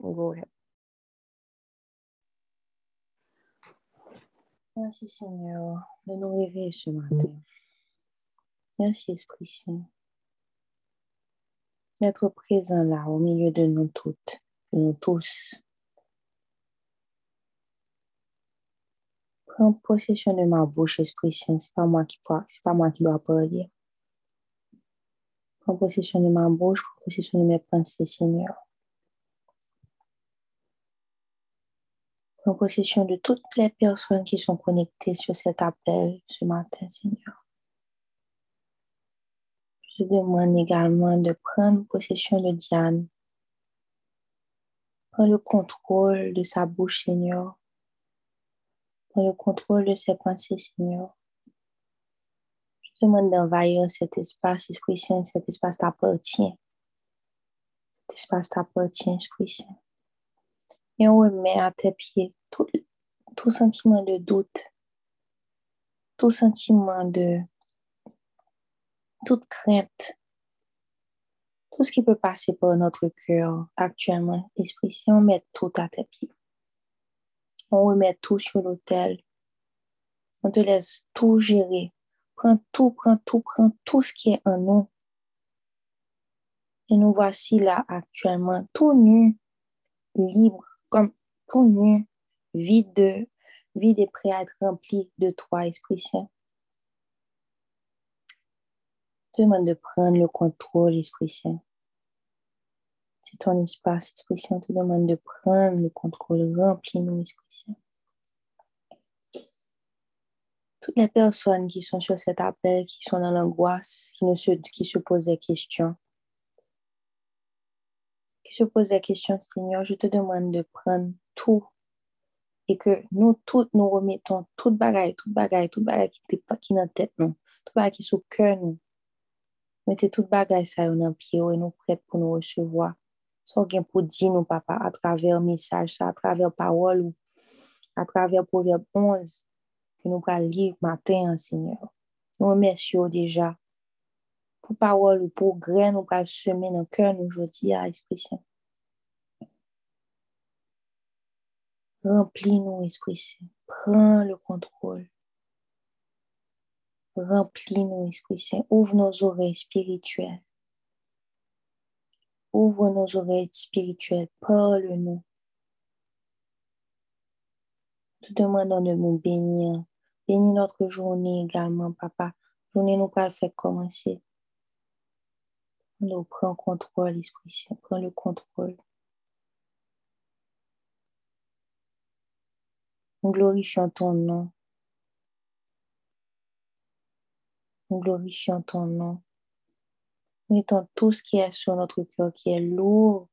[0.00, 0.48] Go ahead.
[4.76, 7.34] Merci Seigneur de nous réveiller ce matin.
[8.78, 9.82] Merci Esprit Saint
[12.00, 14.40] d'être présent là au milieu de nous toutes,
[14.72, 15.62] de nous tous.
[19.46, 21.58] Prends possession de ma bouche, Esprit Saint.
[21.58, 23.70] C'est pas moi qui pas moi qui dois parler.
[25.60, 28.54] Prends possession de ma bouche, prends possession de mes pensées, Seigneur.
[32.42, 37.46] Prends possession de toutes les personnes qui sont connectées sur cet appel ce matin, Seigneur.
[39.98, 43.08] Je demande également de prendre possession de Diane.
[45.10, 47.58] Prends le contrôle de sa bouche, Seigneur.
[49.10, 51.14] Prends le contrôle de ses pensées, Seigneur.
[52.82, 55.24] Je demande d'envahir cet espace, Esprit Saint.
[55.24, 56.54] Cet espace t'appartient.
[58.08, 59.78] Cet espace t'appartient, Esprit Saint.
[61.00, 62.66] Et on remet à tes pieds tout,
[63.34, 64.66] tout sentiment de doute,
[66.18, 67.38] tout sentiment de
[69.24, 70.12] toute crainte,
[71.70, 75.88] tout ce qui peut passer par notre cœur actuellement, Esprit Saint, on met tout à
[75.88, 76.30] tes pieds.
[77.70, 79.22] On remet tout sur l'autel.
[80.42, 81.94] On te laisse tout gérer.
[82.36, 84.90] Prends tout, prends tout, prends tout ce qui est en nous.
[86.90, 89.38] Et nous voici là actuellement, tout nu,
[90.14, 91.12] libre, comme
[91.48, 92.06] tout nu,
[92.52, 93.26] vide,
[93.74, 96.28] vide et prêt à être rempli de toi, Esprit Saint
[99.32, 101.60] te demande de prendre le contrôle, Esprit Saint.
[103.20, 104.60] C'est ton espace, Esprit Saint.
[104.60, 106.52] Te demande de prendre le contrôle.
[106.58, 107.76] Remplis-nous, Esprit Saint.
[110.80, 114.24] Toutes les personnes qui sont sur cet appel, qui sont dans l'angoisse, qui,
[114.72, 115.94] qui se posent des questions,
[118.50, 121.64] qui se posent des questions, Seigneur, je te demande de prendre tout
[122.68, 126.56] et que nous toutes nous remettons toute bagaille, toute bagaille, toute bagaille qui n'est pas
[126.56, 127.34] qui dans la tête, non,
[127.64, 128.78] toute bagaille qui sous cœur, nous,
[129.86, 132.94] Mettez tout bagay sa yo nan pied et nous prêts pour nous recevoir.
[133.44, 137.14] So gen pour dire nous, papa, à travers message sa, à travers parole ou
[137.96, 139.44] à travers Proverbe 11
[139.98, 141.92] que nous allons lire matin, Seigneur.
[142.38, 143.56] Nous remercions déjà
[144.70, 145.22] pour parole
[145.96, 148.42] ou allons semer dans le cœur nous aujourd'hui à Esprit Saint.
[152.04, 153.46] Remplis-nous, Esprit Saint.
[153.66, 155.08] Prends le contrôle.
[157.16, 158.64] Remplis-nous, Esprit Saint.
[158.70, 160.42] Ouvre nos oreilles spirituelles.
[162.52, 164.28] Ouvre nos oreilles spirituelles.
[164.40, 165.22] Parle-nous.
[168.22, 169.84] Te demandons de nous bénir.
[170.28, 172.32] Bénis notre journée également, papa.
[172.74, 174.22] Journée nous pas faire commencer.
[176.00, 177.76] Nous prends contrôle, Esprit Saint.
[177.82, 178.76] Prends le contrôle.
[183.22, 184.50] Nous glorifions ton nom.
[187.90, 189.22] Nous glorifions ton nom.
[190.48, 193.28] Mettons tout ce qui est sur notre cœur, qui est lourd,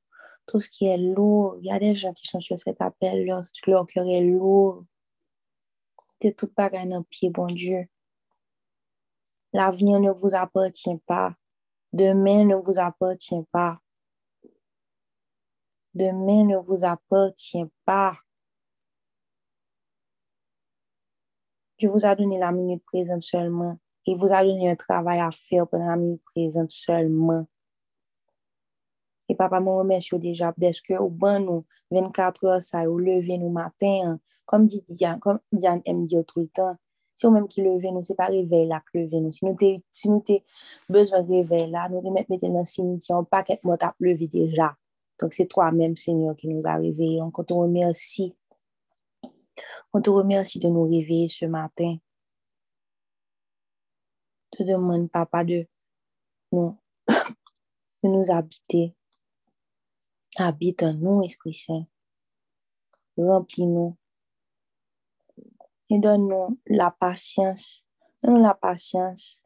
[0.46, 1.58] tout ce qui est lourd.
[1.60, 3.44] Il y a des gens qui sont sur cet appel, leur,
[3.88, 4.84] cœur est lourd.
[6.22, 7.88] C'est tout pareil dans pied, bon Dieu.
[9.54, 11.36] L'avenir ne vous appartient pas.
[11.94, 13.80] Demain ne vous appartient pas.
[15.94, 18.18] Demain ne vous appartient pas.
[21.80, 23.80] Dieu vous a donné la minute présente seulement.
[24.06, 27.48] Il vous a donné un travail à faire pendant la minute présente seulement.
[29.30, 33.38] Et papa me remercie déjà parce que au ban nous 24 heures ça au lever
[33.38, 36.78] nous matin comme dit Diane comme Diane aime dire tout le temps
[37.18, 39.56] c'est nous même qui lever nous c'est pas réveil là que lever nous si nous
[39.56, 40.46] t'es si nous t'es
[40.88, 44.78] besoin de réveil là nous mettre mettre dans cimetière pas qu'être mort à lever déjà
[45.20, 48.34] donc c'est toi même Seigneur qui nous a réveillés on te remercie
[49.92, 51.98] on te remercie de nous réveiller ce matin
[54.58, 55.68] te demande, papa, de
[56.52, 58.96] de nous habiter.
[60.38, 61.86] Habite en nous, Esprit Saint.
[63.18, 63.98] Remplis-nous.
[65.90, 67.86] Et donne-nous la patience.
[68.22, 69.44] Donne-nous la patience.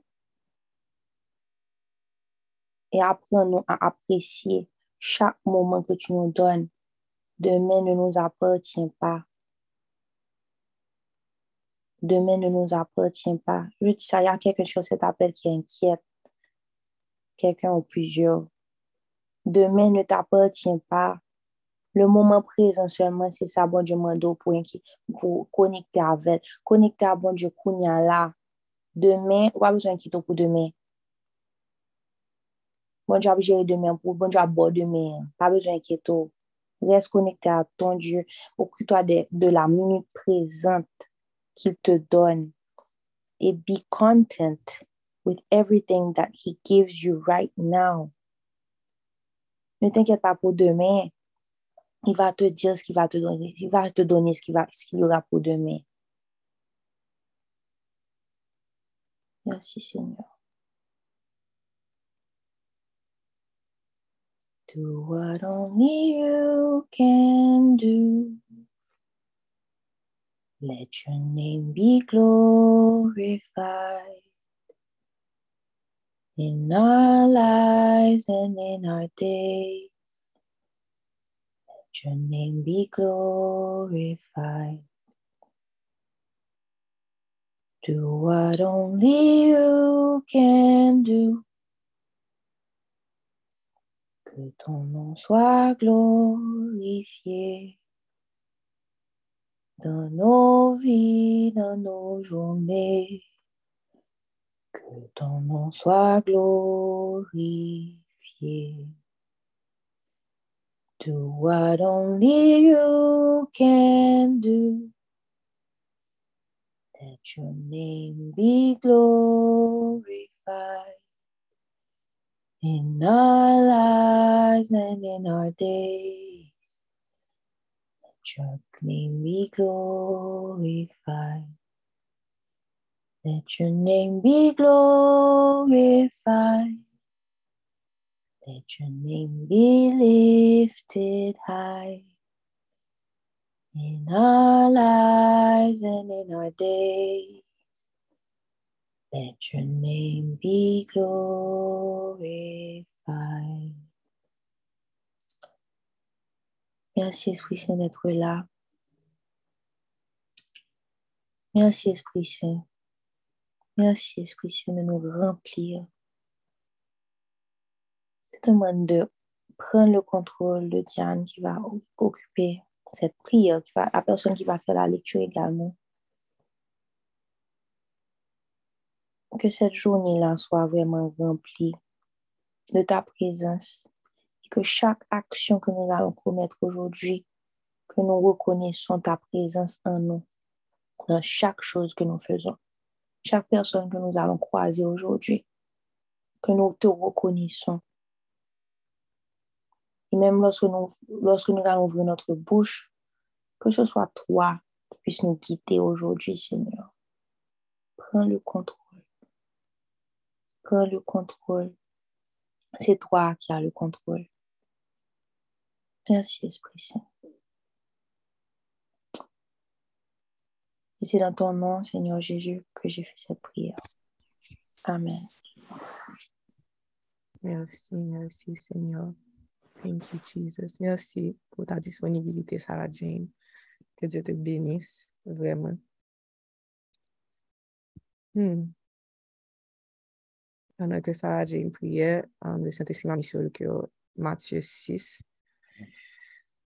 [2.92, 6.70] Et apprends-nous à apprécier chaque moment que tu nous donnes.
[7.40, 9.24] Demain ne nous appartient pas.
[12.02, 13.66] Demain ne nous appartient pas.
[13.80, 16.04] Je dis ça, il y a quelque chose cet appel qui inquiète
[17.38, 18.46] quelqu'un ou plusieurs.
[19.46, 21.20] Demain ne t'appartient pas.
[21.94, 24.54] Le moment présent seulement, c'est ça, bon Dieu, mando pour,
[25.20, 26.44] pour connecter avec.
[26.64, 28.34] Connecter à bon Dieu, kounya là.
[28.96, 30.70] Demain, pas besoin de pour demain.
[33.08, 34.40] Bon Dieu, gérer demain pour bon Dieu,
[34.72, 35.28] demain.
[35.38, 36.32] Pas besoin de
[36.82, 38.26] Reste connecté à ton Dieu.
[38.58, 40.88] Occupe-toi de, de la minute présente
[41.56, 42.52] qu'il te donne.
[43.40, 44.84] Et be content
[45.26, 48.12] with everything that he gives you right now.
[49.82, 51.10] Ne t'inquiète pas pour demain.
[52.08, 53.54] Il va te dire ce qu'il va te donner.
[53.58, 54.56] Il va te donner ce qu'il
[54.88, 55.80] qu'il y aura pour demain.
[59.46, 60.40] Merci Seigneur.
[64.74, 68.38] Do what only you can do.
[70.62, 73.42] Let your name be glorified
[76.38, 79.91] in our lives and in our days.
[81.92, 84.80] Let your name be glorified.
[87.84, 91.44] Do what only you can do.
[94.26, 97.78] Que ton nom soit glorifié
[99.84, 103.22] dans nos vies, dans nos journées.
[104.72, 107.98] Que ton nom soit glorifié.
[111.02, 114.92] Do what only you can do.
[117.02, 120.12] Let your name be glorified
[122.62, 126.84] in our lives and in our days.
[128.04, 131.48] Let your name be glorified.
[133.26, 135.98] Let your name be glorified.
[138.48, 142.04] Let your name be lifted high
[143.76, 147.44] in our lives and in our days.
[149.14, 152.36] Let your name be glorified.
[156.98, 158.48] Merci Esprit Saint d'être là.
[161.54, 162.66] Merci Esprit Saint.
[163.78, 165.86] Merci Esprit Saint de nous remplir.
[168.44, 169.12] Demande de
[169.58, 171.58] prendre le contrôle de Diane qui va
[171.98, 172.62] occuper
[172.94, 175.76] cette prière, qui va, la personne qui va faire la lecture également.
[179.40, 181.74] que cette journée-là soit vraiment remplie
[182.74, 183.88] de ta présence
[184.44, 187.26] et que chaque action que nous allons commettre aujourd'hui,
[187.88, 190.24] que nous reconnaissons ta présence en nous,
[191.08, 192.56] dans chaque chose que nous faisons,
[193.26, 195.46] chaque personne que nous allons croiser aujourd'hui,
[196.42, 197.82] que nous te reconnaissons.
[200.12, 200.90] Et même lorsque nous,
[201.22, 202.92] lorsque nous allons ouvrir notre bouche,
[203.60, 204.60] que ce soit toi
[204.92, 206.94] qui puisses nous guider aujourd'hui, Seigneur.
[207.96, 208.82] Prends le contrôle
[210.72, 211.74] le contrôle.
[212.80, 214.28] C'est toi qui as le contrôle.
[216.10, 217.06] Merci, Esprit Saint.
[221.02, 223.80] Et c'est dans ton nom, Seigneur Jésus, que j'ai fait cette prière.
[224.86, 225.20] Amen.
[227.44, 229.12] Merci, merci, Seigneur.
[229.82, 230.78] Thank you, Jesus.
[230.80, 233.28] Merci pour ta disponibilité, Sarah Jane.
[233.96, 235.78] Que Dieu te bénisse, vraiment.
[238.36, 238.66] Hmm.
[240.78, 245.24] Pendant que Sarah Jane priait, le Saint-Esprit m'a mis sur le cœur Matthieu 6,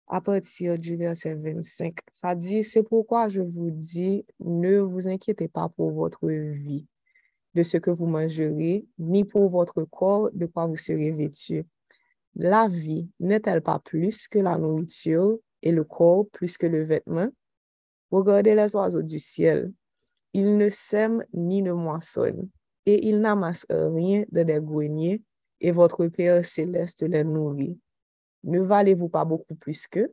[0.08, 1.96] à partir du verset 25.
[2.12, 6.86] Ça dit, c'est pourquoi je vous dis, ne vous inquiétez pas pour votre vie,
[7.54, 11.64] de ce que vous mangerez, ni pour votre corps, de quoi vous serez vêtu.
[12.34, 17.28] La vie n'est-elle pas plus que la nourriture et le corps plus que le vêtement?
[18.10, 19.72] Regardez les oiseaux du ciel.
[20.32, 22.48] Ils ne sèment ni ne moissonnent
[22.86, 25.22] et ils n'amassent rien de des greniers,
[25.60, 27.78] et votre Père céleste les nourrit.
[28.44, 30.12] Ne valez-vous pas beaucoup plus qu'eux?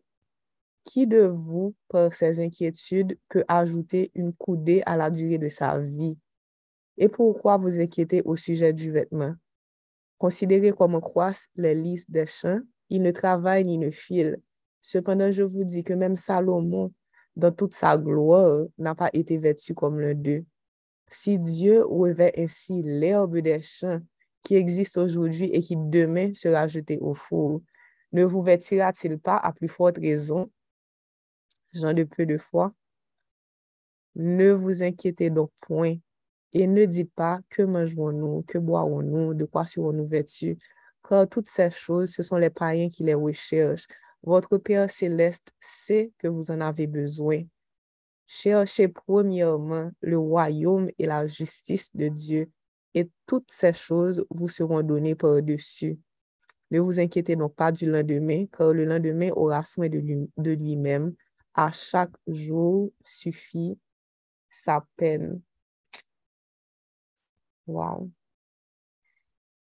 [0.84, 5.80] Qui de vous, par ses inquiétudes, peut ajouter une coudée à la durée de sa
[5.80, 6.18] vie?
[6.98, 9.36] Et pourquoi vous inquiétez au sujet du vêtement?
[10.20, 12.60] Considérez comment croissent les lys des champs,
[12.90, 14.38] ils ne travaillent ni ne filent.
[14.82, 16.94] Cependant, je vous dis que même Salomon,
[17.38, 20.46] dans toute sa gloire, n'a pas été vêtu comme l'un d'eux.
[21.10, 24.02] Si Dieu revêt ainsi l'herbe des champs
[24.44, 27.62] qui existe aujourd'hui et qui demain sera jetée au four,
[28.12, 30.52] ne vous vêtira-t-il pas à plus forte raison,
[31.74, 32.74] gens de peu de foi?
[34.16, 35.96] Ne vous inquiétez donc point
[36.53, 40.58] et ne dites pas que mangerons-nous, que boirons-nous, de quoi serons-nous vêtus,
[41.08, 43.88] car toutes ces choses, ce sont les païens qui les recherchent.
[44.24, 47.44] Votre Père céleste sait que vous en avez besoin.
[48.27, 52.51] Cherchez premièrement le royaume et la justice de Dieu,
[52.94, 56.00] et toutes ces choses vous seront données par-dessus.
[56.72, 61.15] Ne vous inquiétez donc pas du lendemain, car le lendemain aura soin de lui-même.
[61.56, 63.77] à chaque jour suffit
[64.51, 65.41] sa peine.
[67.70, 68.10] Wow.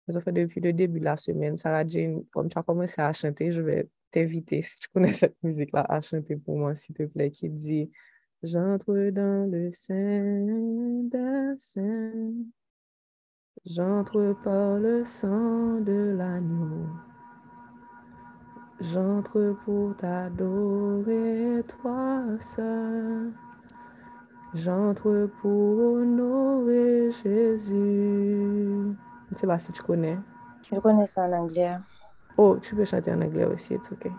[0.09, 1.57] Ça fait depuis le début de la semaine.
[1.57, 5.37] Sarah Jane, comme tu as commencé à chanter, je vais t'inviter, si tu connais cette
[5.43, 7.91] musique-là, à chanter pour moi, s'il te plaît, qui dit
[8.43, 12.35] J'entre dans le sein des saints,
[13.65, 16.87] j'entre par le sang de l'agneau.
[18.81, 23.33] J'entre pour t'adorer, toi seul.
[24.55, 28.95] J'entre pour honorer Jésus.
[29.29, 30.17] Je ne sais pas si tu connais?
[30.71, 31.77] Je connais ça en anglais.
[32.37, 34.13] Oh, tu peux chanter en anglais aussi, it's okay.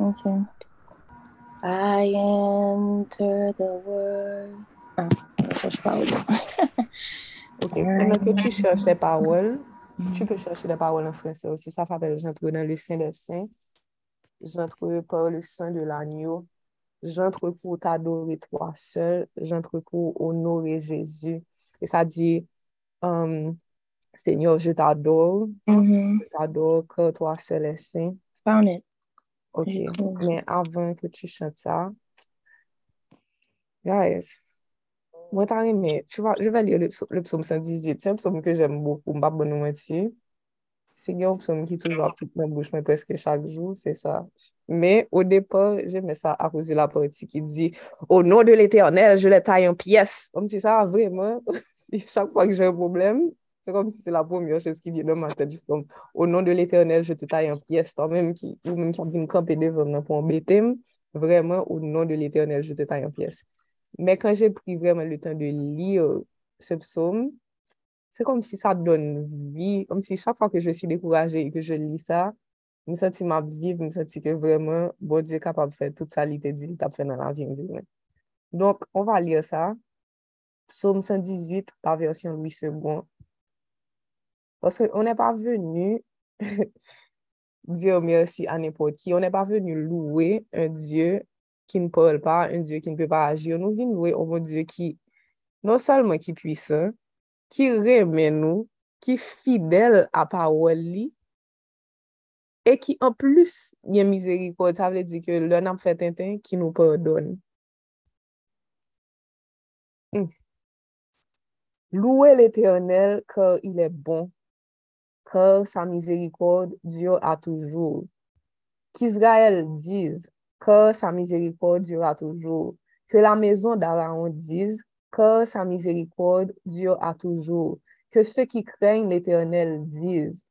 [0.00, 0.26] Ok.
[1.62, 4.54] I enter the world.
[4.96, 5.08] Ah,
[5.68, 6.08] je parle.
[7.62, 9.60] ok, pendant que tu cherches les paroles,
[10.12, 11.70] tu peux chercher les paroles en français aussi.
[11.70, 13.46] Ça s'appelle J'entre dans le sein des saints.
[14.40, 16.46] J'entre par le sein de l'agneau.
[17.02, 21.42] j'entre pour t'adorer toi seul, j'entre pour honorer Jésus.
[21.80, 22.46] Et ça dit,
[23.02, 23.56] um,
[24.14, 26.18] Seigneur, je t'adore, mm -hmm.
[26.22, 28.14] je t'adore que toi seul est saint.
[28.44, 28.84] Found it.
[29.52, 30.26] Ok, cool.
[30.26, 31.90] mais avant que tu chantes ça,
[33.84, 34.40] guys,
[35.32, 38.40] moi t'as aimé, tu vois, je vais lire le, le psaume 118, c'est un psaume
[38.42, 40.14] que j'aime beaucoup, m'babonne moitié.
[41.02, 44.20] se gen opsom ki toujwa ptite nan bouch mwen preske chak jou, se sa.
[44.70, 47.68] Men, o depan, jeme sa akouzi la poti ki di,
[48.06, 50.14] o nou de l'Eternel, je le taye en piyes.
[50.34, 51.40] Kom si sa, vremen,
[51.88, 53.24] si chak fwa ki jè un problem,
[53.66, 55.82] se kom si se la poumyo chos ki vye nan ma tèd, jous kom,
[56.14, 59.02] o nou de l'Eternel, je te taye en piyes, tan menm ki, ou menm ki
[59.02, 60.76] ap di mkamp ede vèm nan pou anbetem,
[61.18, 63.42] vremen, o nou de l'Eternel, je te taye en piyes.
[63.98, 65.96] Men, kan jè pri vremen le tan de li,
[66.62, 67.26] se psom,
[68.14, 71.50] c'est comme si ça donne vie, comme si chaque fois que je suis découragée et
[71.50, 72.32] que je lis ça,
[72.86, 75.76] je me sens ma vie, je me sens que vraiment, bon Dieu est capable de
[75.76, 77.46] faire tout ça, il te dit, il t'a fait dans la vie.
[78.52, 79.74] Donc, on va lire ça.
[80.68, 82.70] Psaume 118, la version Louis II.
[84.60, 86.02] Parce qu'on n'est pas venu
[87.64, 89.12] dire merci à n'importe qui.
[89.14, 91.22] On n'est pas venu louer un Dieu
[91.66, 93.58] qui ne parle pas, un Dieu qui ne peut pas agir.
[93.58, 94.98] Nous venons louer un Dieu qui,
[95.62, 96.90] non seulement qui est puissant,
[97.52, 98.66] ki remen nou,
[99.02, 101.06] ki fidel a parol li,
[102.64, 106.58] e ki an plus nye mizerikot, sa vle di ke lè nan fè tenten ki
[106.60, 107.34] nou pardon.
[110.14, 110.30] Mm.
[111.92, 114.30] Louè l'Eternel kèr il è bon,
[115.28, 118.06] kèr sa mizerikot diyo a toujou.
[118.96, 120.30] K'Israël diz,
[120.64, 122.72] kèr sa mizerikot diyo a toujou.
[123.12, 124.80] Ke la mezon d'Araon diz,
[125.12, 127.78] car sa miséricorde dure à toujours.
[128.10, 130.44] Que ceux qui craignent l'Éternel disent,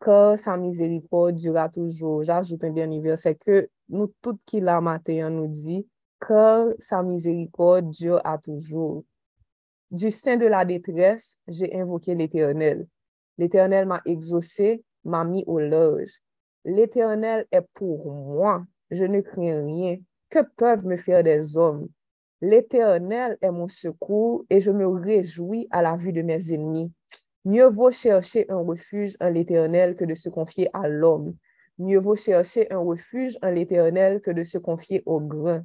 [0.00, 2.22] car sa miséricorde durera toujours.
[2.22, 5.86] J'ajoute un dernier verset que nous tous qui la matin nous dit,
[6.20, 9.04] car sa miséricorde dure à toujours.
[9.90, 12.86] Du sein de la détresse, j'ai invoqué l'Éternel.
[13.38, 16.20] L'Éternel m'a exaucé, m'a mis au loge.
[16.64, 19.96] L'Éternel est pour moi, je ne crains rien.
[20.30, 21.88] Que peuvent me faire des hommes?
[22.46, 26.92] L'Éternel est mon secours et je me réjouis à la vue de mes ennemis.
[27.46, 31.36] Mieux vaut chercher un refuge en l'Éternel que de se confier à l'homme.
[31.78, 35.64] Mieux vaut chercher un refuge en l'Éternel que de se confier au grain.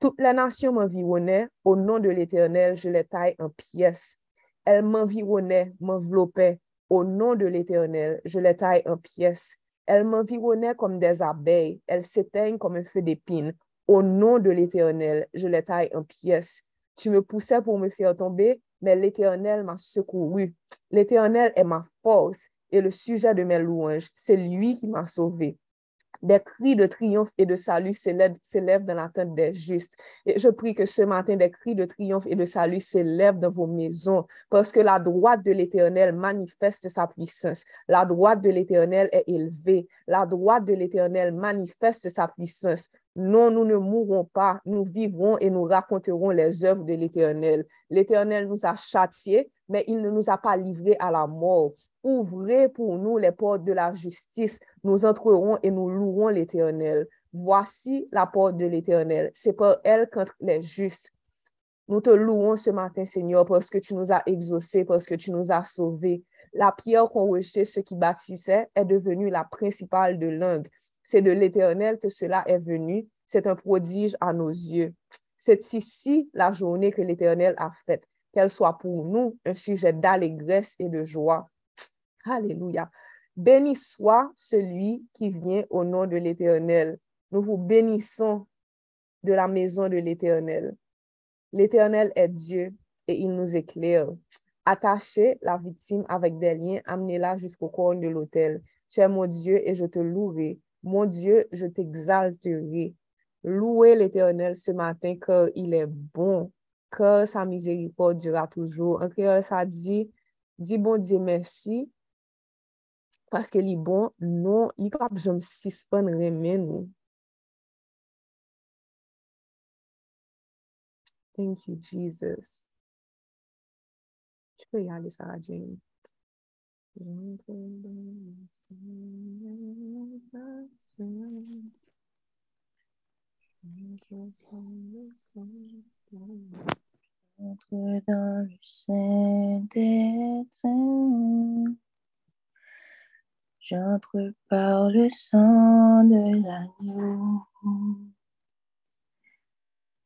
[0.00, 4.20] Toutes les nations m'environnaient, au nom de l'Éternel, je les taille en pièces.
[4.66, 9.56] Elles m'environnaient, m'enveloppaient, au nom de l'Éternel, je les taille en pièces.
[9.86, 13.54] Elles m'environnaient comme des abeilles, elles s'éteignent comme un feu d'épines.
[13.92, 16.62] Au nom de l'Éternel, je les taille en pièces.
[16.96, 20.54] Tu me poussais pour me faire tomber, mais l'Éternel m'a secouru.
[20.90, 24.08] L'Éternel est ma force et le sujet de mes louanges.
[24.14, 25.58] C'est lui qui m'a sauvé.
[26.22, 29.92] Des cris de triomphe et de salut s'élèvent dans la tête des justes.
[30.24, 33.50] Et je prie que ce matin, des cris de triomphe et de salut s'élèvent dans
[33.50, 37.64] vos maisons, parce que la droite de l'Éternel manifeste sa puissance.
[37.88, 39.88] La droite de l'Éternel est élevée.
[40.06, 42.88] La droite de l'Éternel manifeste sa puissance.
[43.14, 47.66] Non, nous ne mourrons pas, nous vivrons et nous raconterons les œuvres de l'Éternel.
[47.90, 51.72] L'Éternel nous a châtiés, mais il ne nous a pas livrés à la mort.
[52.04, 54.58] Ouvrez pour nous les portes de la justice.
[54.82, 57.06] Nous entrerons et nous louerons l'Éternel.
[57.32, 59.30] Voici la porte de l'Éternel.
[59.34, 61.12] C'est par elle qu'entrent les justes.
[61.88, 65.30] Nous te louons ce matin, Seigneur, parce que tu nous as exaucés, parce que tu
[65.30, 66.24] nous as sauvés.
[66.52, 70.70] La pierre qu'ont rejeté ceux qui bâtissaient est devenue la principale de l'angle.
[71.02, 73.08] C'est de l'Éternel que cela est venu.
[73.26, 74.94] C'est un prodige à nos yeux.
[75.40, 78.04] C'est ici la journée que l'Éternel a faite.
[78.32, 81.50] Qu'elle soit pour nous un sujet d'allégresse et de joie.
[82.24, 82.90] Alléluia.
[83.36, 86.98] Béni soit celui qui vient au nom de l'Éternel.
[87.30, 88.46] Nous vous bénissons
[89.22, 90.76] de la maison de l'Éternel.
[91.52, 92.74] L'Éternel est Dieu
[93.08, 94.08] et il nous éclaire.
[94.64, 98.62] Attachez la victime avec des liens, amenez-la jusqu'au corps de l'autel.
[98.90, 100.60] Tu es mon Dieu et je te louerai.
[100.82, 102.94] Mon Dieu, je t'exalterai.
[103.44, 106.52] Louez l'Éternel ce matin car il est bon,
[106.96, 109.02] car sa miséricorde durera toujours.
[109.02, 110.12] En créole, ça dit,
[110.58, 111.90] dis bon Dieu merci,
[113.32, 116.88] paske li bon, non, li pa ap jom sispan remen nou.
[121.34, 122.68] Thank you, Jesus.
[124.58, 125.78] Tu peux y aller, Sarah Jane.
[127.00, 127.46] Entre
[138.06, 141.76] dans le sein des temps.
[143.64, 147.42] J'entre par le sang de l'agneau.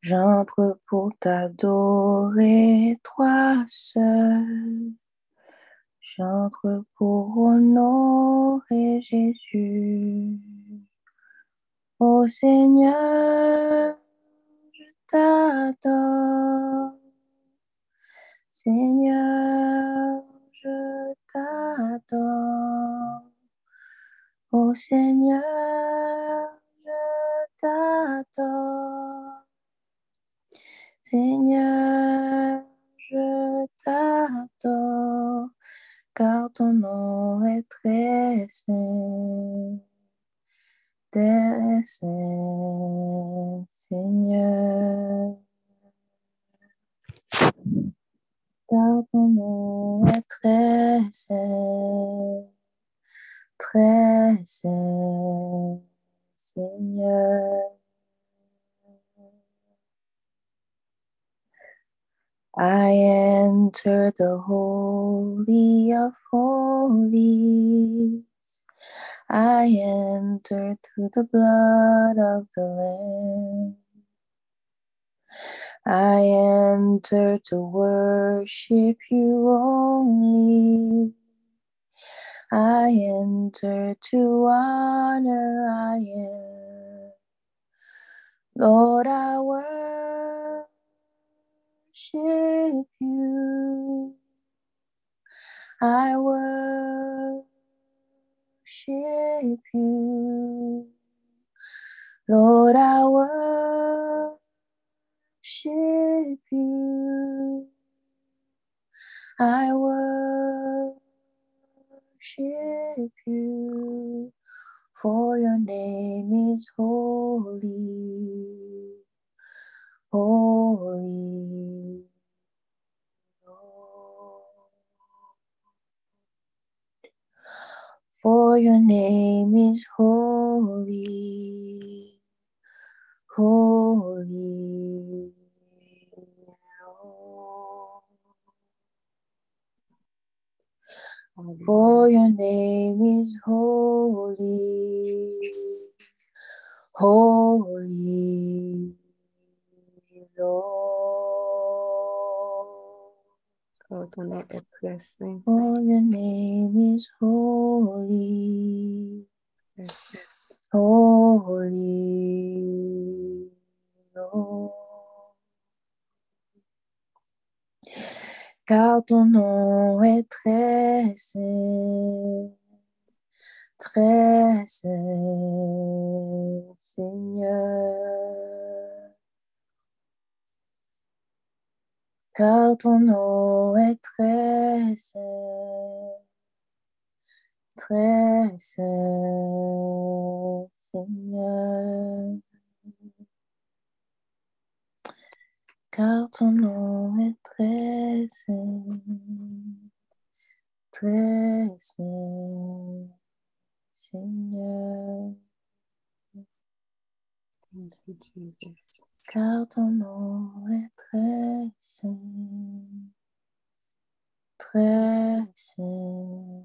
[0.03, 4.93] J'entre pour t'adorer, toi seul.
[6.01, 10.39] J'entre pour honorer Jésus.
[11.99, 13.97] Ô Seigneur,
[14.71, 16.93] je t'adore.
[18.51, 20.23] Seigneur,
[20.53, 23.26] je t'adore.
[24.59, 25.43] Ô Seigneur,
[26.83, 29.45] je t'adore.
[31.03, 31.66] Seigneur,
[64.19, 68.23] the holy of holies.
[69.31, 73.77] I enter through the blood of the Lamb.
[75.87, 81.15] I enter to worship you only.
[82.53, 87.13] I enter to honor, I am.
[88.57, 90.69] Lord, I worship
[93.01, 93.96] you.
[95.83, 97.45] I worship
[99.75, 100.89] you.
[102.29, 104.39] Lord, I worship
[106.51, 107.69] you.
[109.39, 110.97] I worship
[113.27, 114.33] you,
[114.95, 117.69] for your name is holy,
[120.13, 122.05] holy.
[128.27, 130.99] For your name is holy,
[133.37, 135.33] holy.
[141.65, 145.31] For your name is holy,
[146.95, 148.95] holy,
[150.39, 151.26] Lord.
[153.91, 155.43] を唱えてください。
[155.45, 159.27] For oh, your name is holy.
[160.73, 161.91] Holy
[164.15, 164.73] Lord.
[168.67, 172.51] Car ton nom est très saint,
[173.79, 174.91] très saint,
[176.79, 178.17] Seigneur.
[182.37, 185.21] Car ton nom est très saint,
[187.75, 188.85] très saint,
[190.75, 192.37] Seigneur.
[195.91, 199.01] Car ton nom est très saint,
[200.91, 203.09] très saint,
[203.93, 205.46] Seigneur.
[207.77, 209.05] Thank you, Jesus.
[209.29, 212.17] Car ton nom est très saint,
[214.57, 216.65] très saint,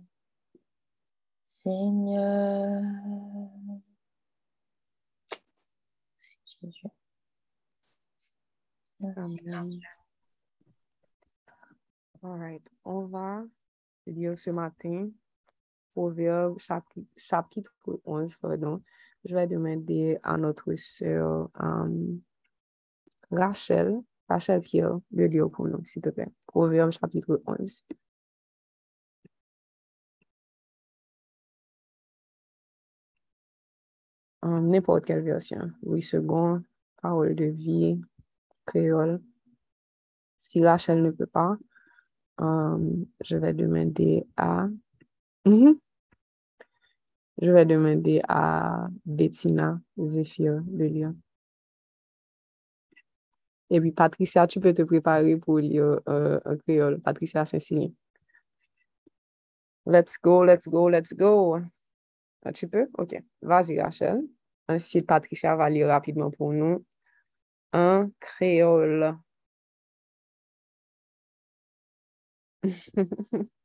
[1.46, 2.82] Seigneur.
[6.14, 6.88] Merci Jésus.
[9.02, 9.50] Merci.
[9.50, 9.80] Amen.
[12.24, 12.72] All right.
[12.86, 13.44] On va
[14.08, 15.10] lire ce matin
[15.94, 17.74] Proverbe chapitre, chapitre
[18.06, 18.82] 11, pardon.
[19.26, 22.16] Je vais demander à notre sœur euh,
[23.32, 26.32] Rachel, Rachel Pierre, de lire pour nous, s'il te plaît.
[26.48, 27.86] Proverbe chapitre 11.
[34.44, 35.72] N'importe quelle version.
[35.84, 36.64] Oui, second,
[37.02, 38.02] parole de vie,
[38.66, 39.22] créole.
[40.40, 41.58] Si Rachel ne peut pas,
[42.42, 44.68] euh, je vais demander à...
[45.46, 45.78] Mhm.
[47.42, 51.14] Je vais demander à Bettina Zéphir de lire.
[53.72, 57.00] Et puis, Patricia, tu peux te préparer pour lire euh, un créole.
[57.02, 57.90] Patricia Saint-Cyr.
[59.86, 61.58] Let's go, let's go, let's go.
[62.46, 62.88] Ah, tu peux?
[62.98, 63.16] OK.
[63.42, 64.22] Vas-y, Rachel.
[64.68, 66.86] Ensuite, Patricia va lire rapidement pour nous
[67.74, 69.18] un créole.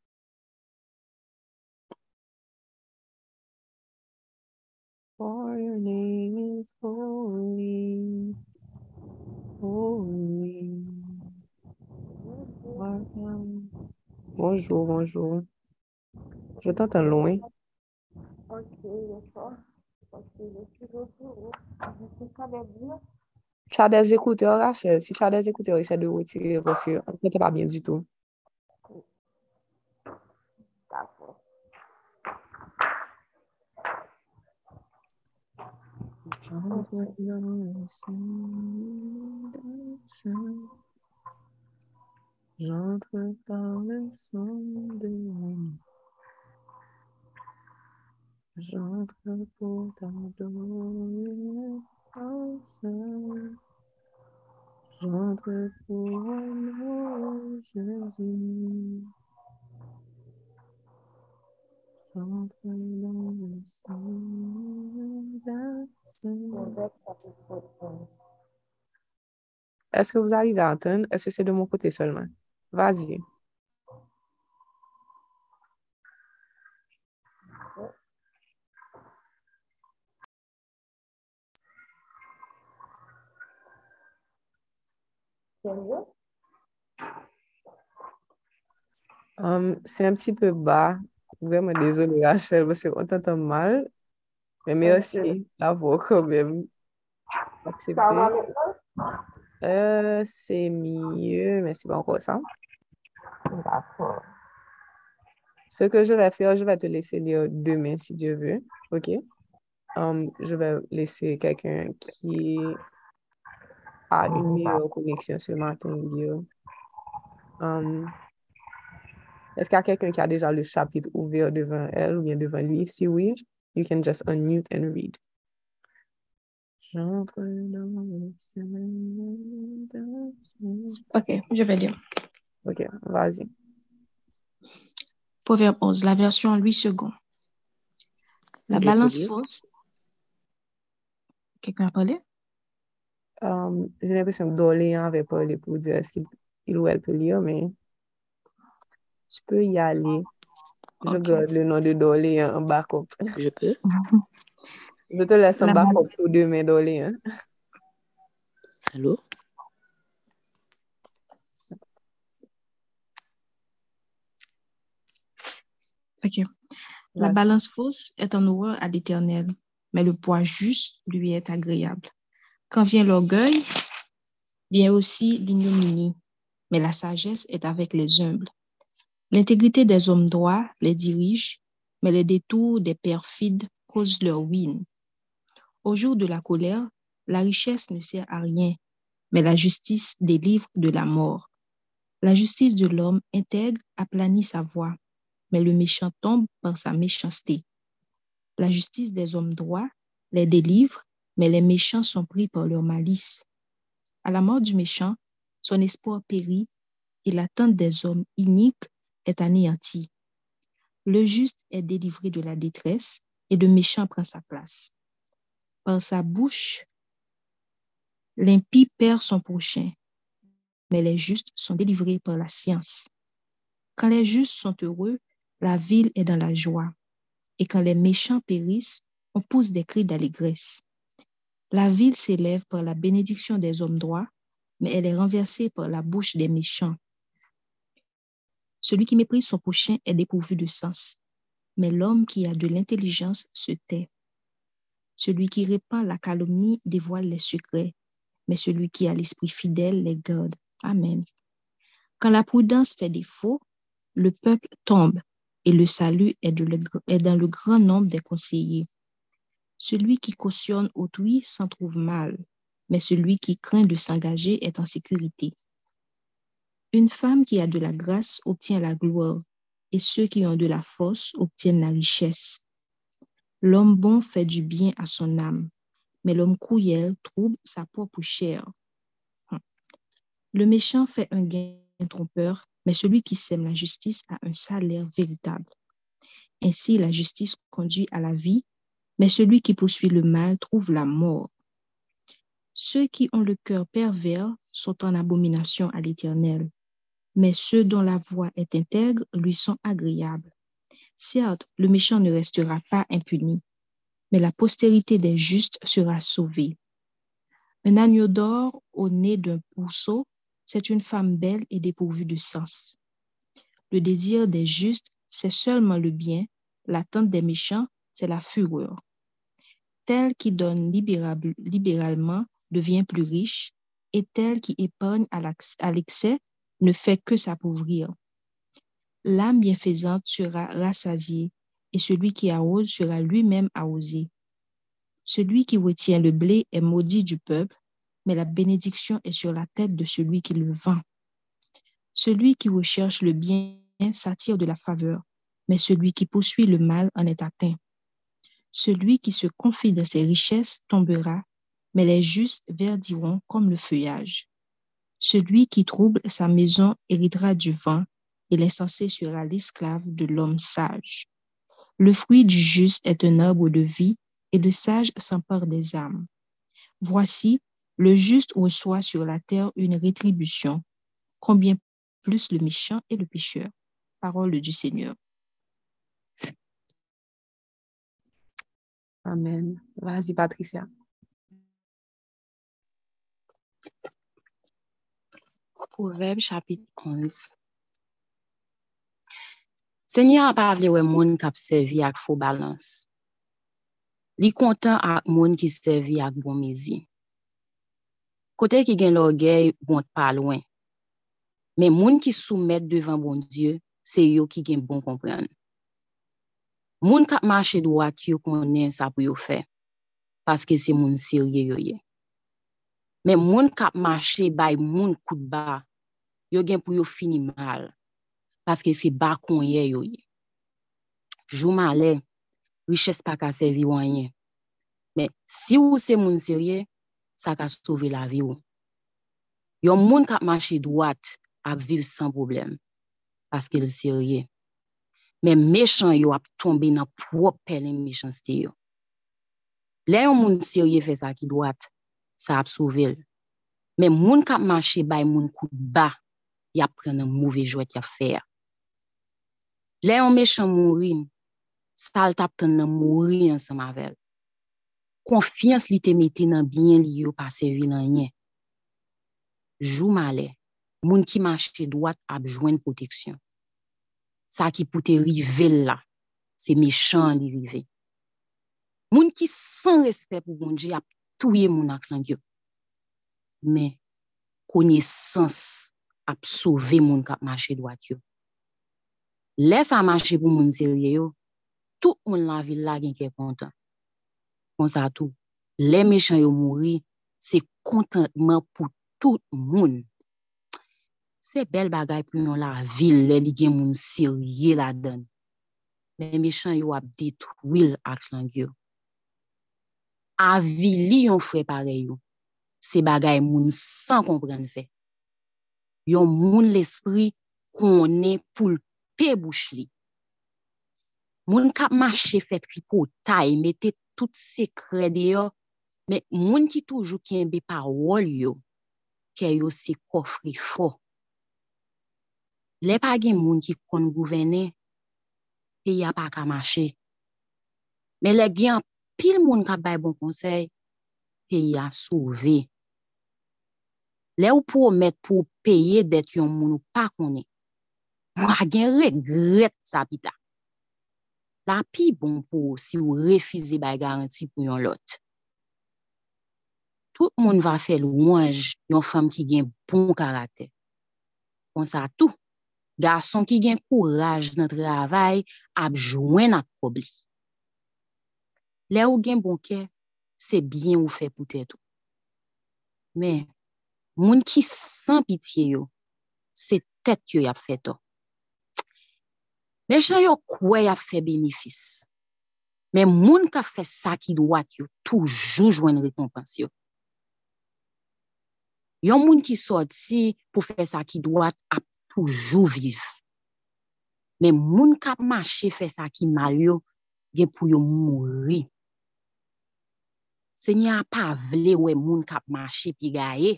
[5.59, 8.35] your name is holy,
[9.61, 10.83] holy.
[14.37, 15.42] Bonjour, bonjour.
[16.62, 17.37] Je t'entends loin.
[23.71, 25.03] Tu as des écouteurs, Rachel.
[25.03, 27.83] Si tu as des écouteurs, essaie de retirer parce qu'on ne t'entend pas bien du
[27.83, 28.05] tout.
[36.49, 37.03] J'entre
[43.47, 44.55] par le sang
[45.01, 45.77] de l'homme.
[48.57, 51.81] J'entre pour t'adorer,
[55.01, 59.03] J'entre pour honorer Jésus.
[62.17, 63.49] Dans le
[69.93, 71.07] Est-ce que vous arrivez à entendre?
[71.11, 72.25] Est-ce que c'est de mon côté seulement?
[72.73, 73.19] Vas-y.
[89.39, 90.99] Um, c'est un petit peu bas.
[91.47, 93.89] Vraiment désolé, Rachel, parce qu'on t'entend mal.
[94.67, 96.65] Mais merci d'avoir quand même
[97.65, 98.03] accepté.
[99.63, 102.41] Euh, c'est mieux, mais c'est pas encore ça.
[103.45, 104.23] D'accord.
[105.71, 108.65] Ce que je vais faire, je vais te laisser lire demain si Dieu veut.
[108.91, 109.09] OK?
[109.97, 112.59] Um, je vais laisser quelqu'un qui
[114.11, 116.43] a une meilleure connexion ce matin lire.
[117.61, 118.11] Um,
[119.57, 122.37] Est-ce qu'il y a quelqu'un qui a déjà le chapitre ouvert devant elle ou bien
[122.37, 122.87] devant lui?
[122.87, 123.35] Si oui,
[123.75, 125.16] you can just unmute and read.
[126.92, 128.33] J'entre dans le
[131.14, 132.01] Ok, je vais lire.
[132.64, 133.49] OK, vas-y.
[135.45, 137.12] Proverbe 11, la version 8 secondes.
[138.69, 139.64] La balance fausse.
[141.61, 142.21] Quelqu'un a parlé?
[143.42, 146.25] Um, J'ai l'impression que Doléan avait parlé pour dire s'il
[146.66, 147.71] il ou elle peut lire, mais
[149.31, 150.23] tu peux y aller.
[151.05, 151.23] Je Ok.
[151.23, 153.07] garde le nom de Doléan en backup.
[153.37, 153.75] Je peux?
[155.11, 157.12] Je te laisse en La backup pour demain, Doléan.
[158.95, 159.19] Allô?
[166.25, 166.41] Ok.
[167.15, 169.47] La balance fausse est en horreur à l'Éternel,
[169.93, 172.09] mais le poids juste lui est agréable.
[172.69, 173.62] Quand vient l'orgueil,
[174.71, 176.15] vient aussi l'ignominie,
[176.71, 178.49] mais la sagesse est avec les humbles.
[179.37, 181.61] L'intégrité des hommes droits les dirige,
[182.03, 184.83] mais les détours des perfides causent leur ruine.
[185.85, 186.88] Au jour de la colère,
[187.27, 188.72] la richesse ne sert à rien,
[189.33, 191.51] mais la justice délivre de la mort.
[192.22, 194.96] La justice de l'homme intègre aplanit sa voie,
[195.53, 197.62] mais le méchant tombe par sa méchanceté.
[198.57, 199.90] La justice des hommes droits
[200.33, 201.03] les délivre,
[201.37, 203.44] mais les méchants sont pris par leur malice.
[204.25, 205.14] À la mort du méchant,
[205.61, 206.68] son espoir périt
[207.27, 208.88] et l'attente des hommes iniques
[209.27, 210.11] est anéantie.
[211.05, 214.91] Le juste est délivré de la détresse et le méchant prend sa place.
[215.85, 216.85] Par sa bouche,
[218.37, 219.91] l'impie perd son prochain,
[220.91, 223.09] mais les justes sont délivrés par la science.
[223.95, 225.19] Quand les justes sont heureux,
[225.61, 226.93] la ville est dans la joie.
[227.59, 229.03] Et quand les méchants périssent,
[229.35, 230.83] on pousse des cris d'allégresse.
[231.71, 234.29] La ville s'élève par la bénédiction des hommes droits,
[234.81, 236.97] mais elle est renversée par la bouche des méchants.
[238.88, 241.18] Celui qui méprise son prochain est dépourvu de sens,
[241.77, 244.09] mais l'homme qui a de l'intelligence se tait.
[245.16, 247.96] Celui qui répand la calomnie dévoile les secrets,
[248.46, 250.55] mais celui qui a l'esprit fidèle les garde.
[250.85, 251.20] Amen.
[252.20, 253.61] Quand la prudence fait défaut,
[254.14, 255.18] le peuple tombe
[255.64, 258.87] et le salut est, dans le grand nombre des conseillers.
[259.79, 262.38] Celui qui cautionne autrui s'en trouve mal,
[262.88, 265.55] mais celui qui craint de s'engager est en sécurité.
[266.97, 269.43] Une femme qui a de la grâce obtient la gloire,
[269.93, 272.65] et ceux qui ont de la force obtiennent la richesse.
[273.61, 275.69] L'homme bon fait du bien à son âme,
[276.25, 278.67] mais l'homme cruel trouble sa propre chair.
[279.53, 279.59] Hum.
[280.55, 281.77] Le méchant fait un gain
[282.09, 285.71] trompeur, mais celui qui sème la justice a un salaire véritable.
[286.63, 288.65] Ainsi, la justice conduit à la vie,
[289.19, 291.51] mais celui qui poursuit le mal trouve la mort.
[292.73, 296.71] Ceux qui ont le cœur pervers sont en abomination à l'Éternel,
[297.37, 300.51] mais ceux dont la voix est intègre lui sont agréables.
[301.18, 303.62] Certes, le méchant ne restera pas impuni,
[304.33, 306.77] mais la postérité des justes sera sauvée.
[307.85, 310.27] Un agneau d'or au nez d'un pourceau,
[310.64, 312.96] c'est une femme belle et dépourvue de sens.
[313.92, 316.44] Le désir des justes, c'est seulement le bien,
[316.87, 319.01] l'attente des méchants, c'est la fureur.
[320.07, 323.72] Tel qui donne libéralement devient plus riche,
[324.12, 326.38] et tel qui épargne à l'excès
[326.81, 328.12] ne fait que s'appauvrir.
[329.25, 331.51] L'âme bienfaisante sera rassasiée,
[331.93, 334.29] et celui qui arrose sera lui-même arrosé.
[335.25, 337.77] Celui qui retient le blé est maudit du peuple,
[338.27, 341.01] mais la bénédiction est sur la tête de celui qui le vend.
[342.12, 343.79] Celui qui recherche le bien
[344.12, 345.23] s'attire de la faveur,
[345.69, 347.75] mais celui qui poursuit le mal en est atteint.
[348.73, 351.43] Celui qui se confie dans ses richesses tombera,
[351.95, 354.49] mais les justes verdiront comme le feuillage.
[355.29, 358.05] Celui qui trouble sa maison héritera du vent,
[358.53, 361.27] et l'insensé sera l'esclave de l'homme sage.
[361.99, 364.17] Le fruit du juste est un arbre de vie,
[364.53, 366.27] et le sage s'empare des âmes.
[367.01, 367.59] Voici,
[367.97, 370.85] le juste reçoit sur la terre une rétribution,
[371.41, 371.75] combien
[372.23, 373.67] plus le méchant et le pécheur?
[374.21, 375.17] Parole du Seigneur.
[379.25, 379.83] Amen.
[379.97, 380.87] Vas-y, Patricia.
[385.77, 387.51] Proverbe chapit 11.
[390.07, 393.09] Senye an pa avle we moun kap sevi ak fo balans.
[394.41, 397.03] Li kontan ak moun ki sevi ak bon mezi.
[398.57, 400.62] Kote ki gen logey, bont pa lwen.
[401.77, 405.45] Men moun ki soumet devan bon Diyo, se yo ki gen bon kompren.
[407.05, 409.61] Moun kap mache dwa ki yo konen sa pou yo fe,
[410.49, 411.97] paske se moun sirye yo ye.
[413.27, 415.83] Men moun kap mache bay moun kout ba,
[416.55, 417.89] yo gen pou yo fini mal,
[418.62, 420.23] paske se ba konye yo ye.
[421.51, 422.21] Jou male,
[422.87, 424.31] riches pa ka sevi wanyen.
[425.19, 426.85] Men si ou se moun serye,
[427.35, 428.61] sa ka sove la vi ou.
[429.83, 431.19] Yo moun kap mache dwat,
[431.67, 432.77] ap viv san problem,
[433.51, 434.45] paske l serye.
[435.43, 438.75] Men mechan yo ap tombe nan prop pelen mechanste yo.
[440.07, 441.91] Le yon moun serye fe sa ki dwat,
[442.37, 443.16] sa ap souvel.
[443.99, 446.11] Men moun kap manche bay moun kout ba,
[446.77, 448.42] ya pren nan mouve jwet ya fer.
[450.05, 451.25] Le yon mechan moun rin,
[451.96, 454.14] sal tap ten nan moun mourin sa mavel.
[455.27, 458.29] Konfians li te mette nan byen li yo pa sevi nan yen.
[459.81, 460.51] Jou male,
[461.03, 463.40] moun ki manche doat ap jwen proteksyon.
[464.53, 465.96] Sa ki pote rive la,
[466.57, 467.83] se mechan li rive.
[469.12, 471.05] Moun ki san respet pou Gondje ap
[471.40, 472.38] touye moun ak lang yo.
[473.62, 473.92] Men,
[474.70, 475.92] konye sens
[476.27, 478.18] ap souve moun kap mache doat yo.
[479.57, 481.31] Les a mache pou moun serye yo,
[482.01, 483.70] tout moun la vil la gen ke kontan.
[484.77, 485.33] Kon sa tou,
[485.81, 486.99] le mechan yo mouri,
[487.40, 488.90] se kontantman pou
[489.22, 490.03] tout moun.
[491.40, 495.25] Se bel bagay pou nou la vil, le li gen moun serye la den.
[496.20, 498.68] Le mechan yo ap ditwil ak lang yo.
[500.38, 502.18] avili yon fwe pare yo.
[502.81, 504.87] Se bagay moun san kompren fe.
[506.07, 507.35] Yon moun l'esprit
[507.77, 509.87] konen pou l'pe bouch li.
[511.51, 515.49] Moun kap mache fet ripo tay, e mette tout se kredi yo,
[516.11, 518.57] men moun ki toujou kenbe parol yo,
[519.38, 520.92] ke yo se kofri fo.
[522.87, 524.68] Le pa gen moun ki kon gouvene,
[525.83, 526.90] pe ya pa ka mache.
[528.22, 528.83] Men le gen
[529.19, 530.69] pil moun ka bay bon konsey,
[531.49, 532.67] peyi a souve.
[534.37, 537.45] Le ou pou omet pou peye det yon moun ou pa konen.
[538.37, 540.33] Mwa gen regret sa pita.
[541.67, 545.19] La pi bon pou si ou refize bay garanti pou yon lot.
[547.17, 550.69] Tout moun va fe louange yon fam ki gen bon karakter.
[551.73, 552.29] Pon sa tou,
[553.01, 555.41] gason ki gen kouraj nan travay
[555.81, 557.09] ap jwen ak pobli.
[558.90, 559.81] Le ou gen bon bonke,
[560.38, 561.81] se bien ou fe pou tèt ou.
[563.18, 563.46] Men,
[564.20, 565.87] moun ki san pitiye yo,
[566.55, 567.96] se tèt yo yap fe to.
[569.90, 572.07] Men chan yo kwe yap fe benefis.
[572.94, 576.70] Men moun ka fe sa ki dwat yo, toujou jwen rekompans yo.
[579.07, 583.03] Yon moun ki sot si pou fè sa ki dwat, ap toujou viv.
[584.40, 586.79] Men moun ka mache fè sa ki mal yo,
[587.37, 588.64] gen pou yo mouri.
[590.57, 593.51] Senye a pa vle we moun kap mache pi gaye,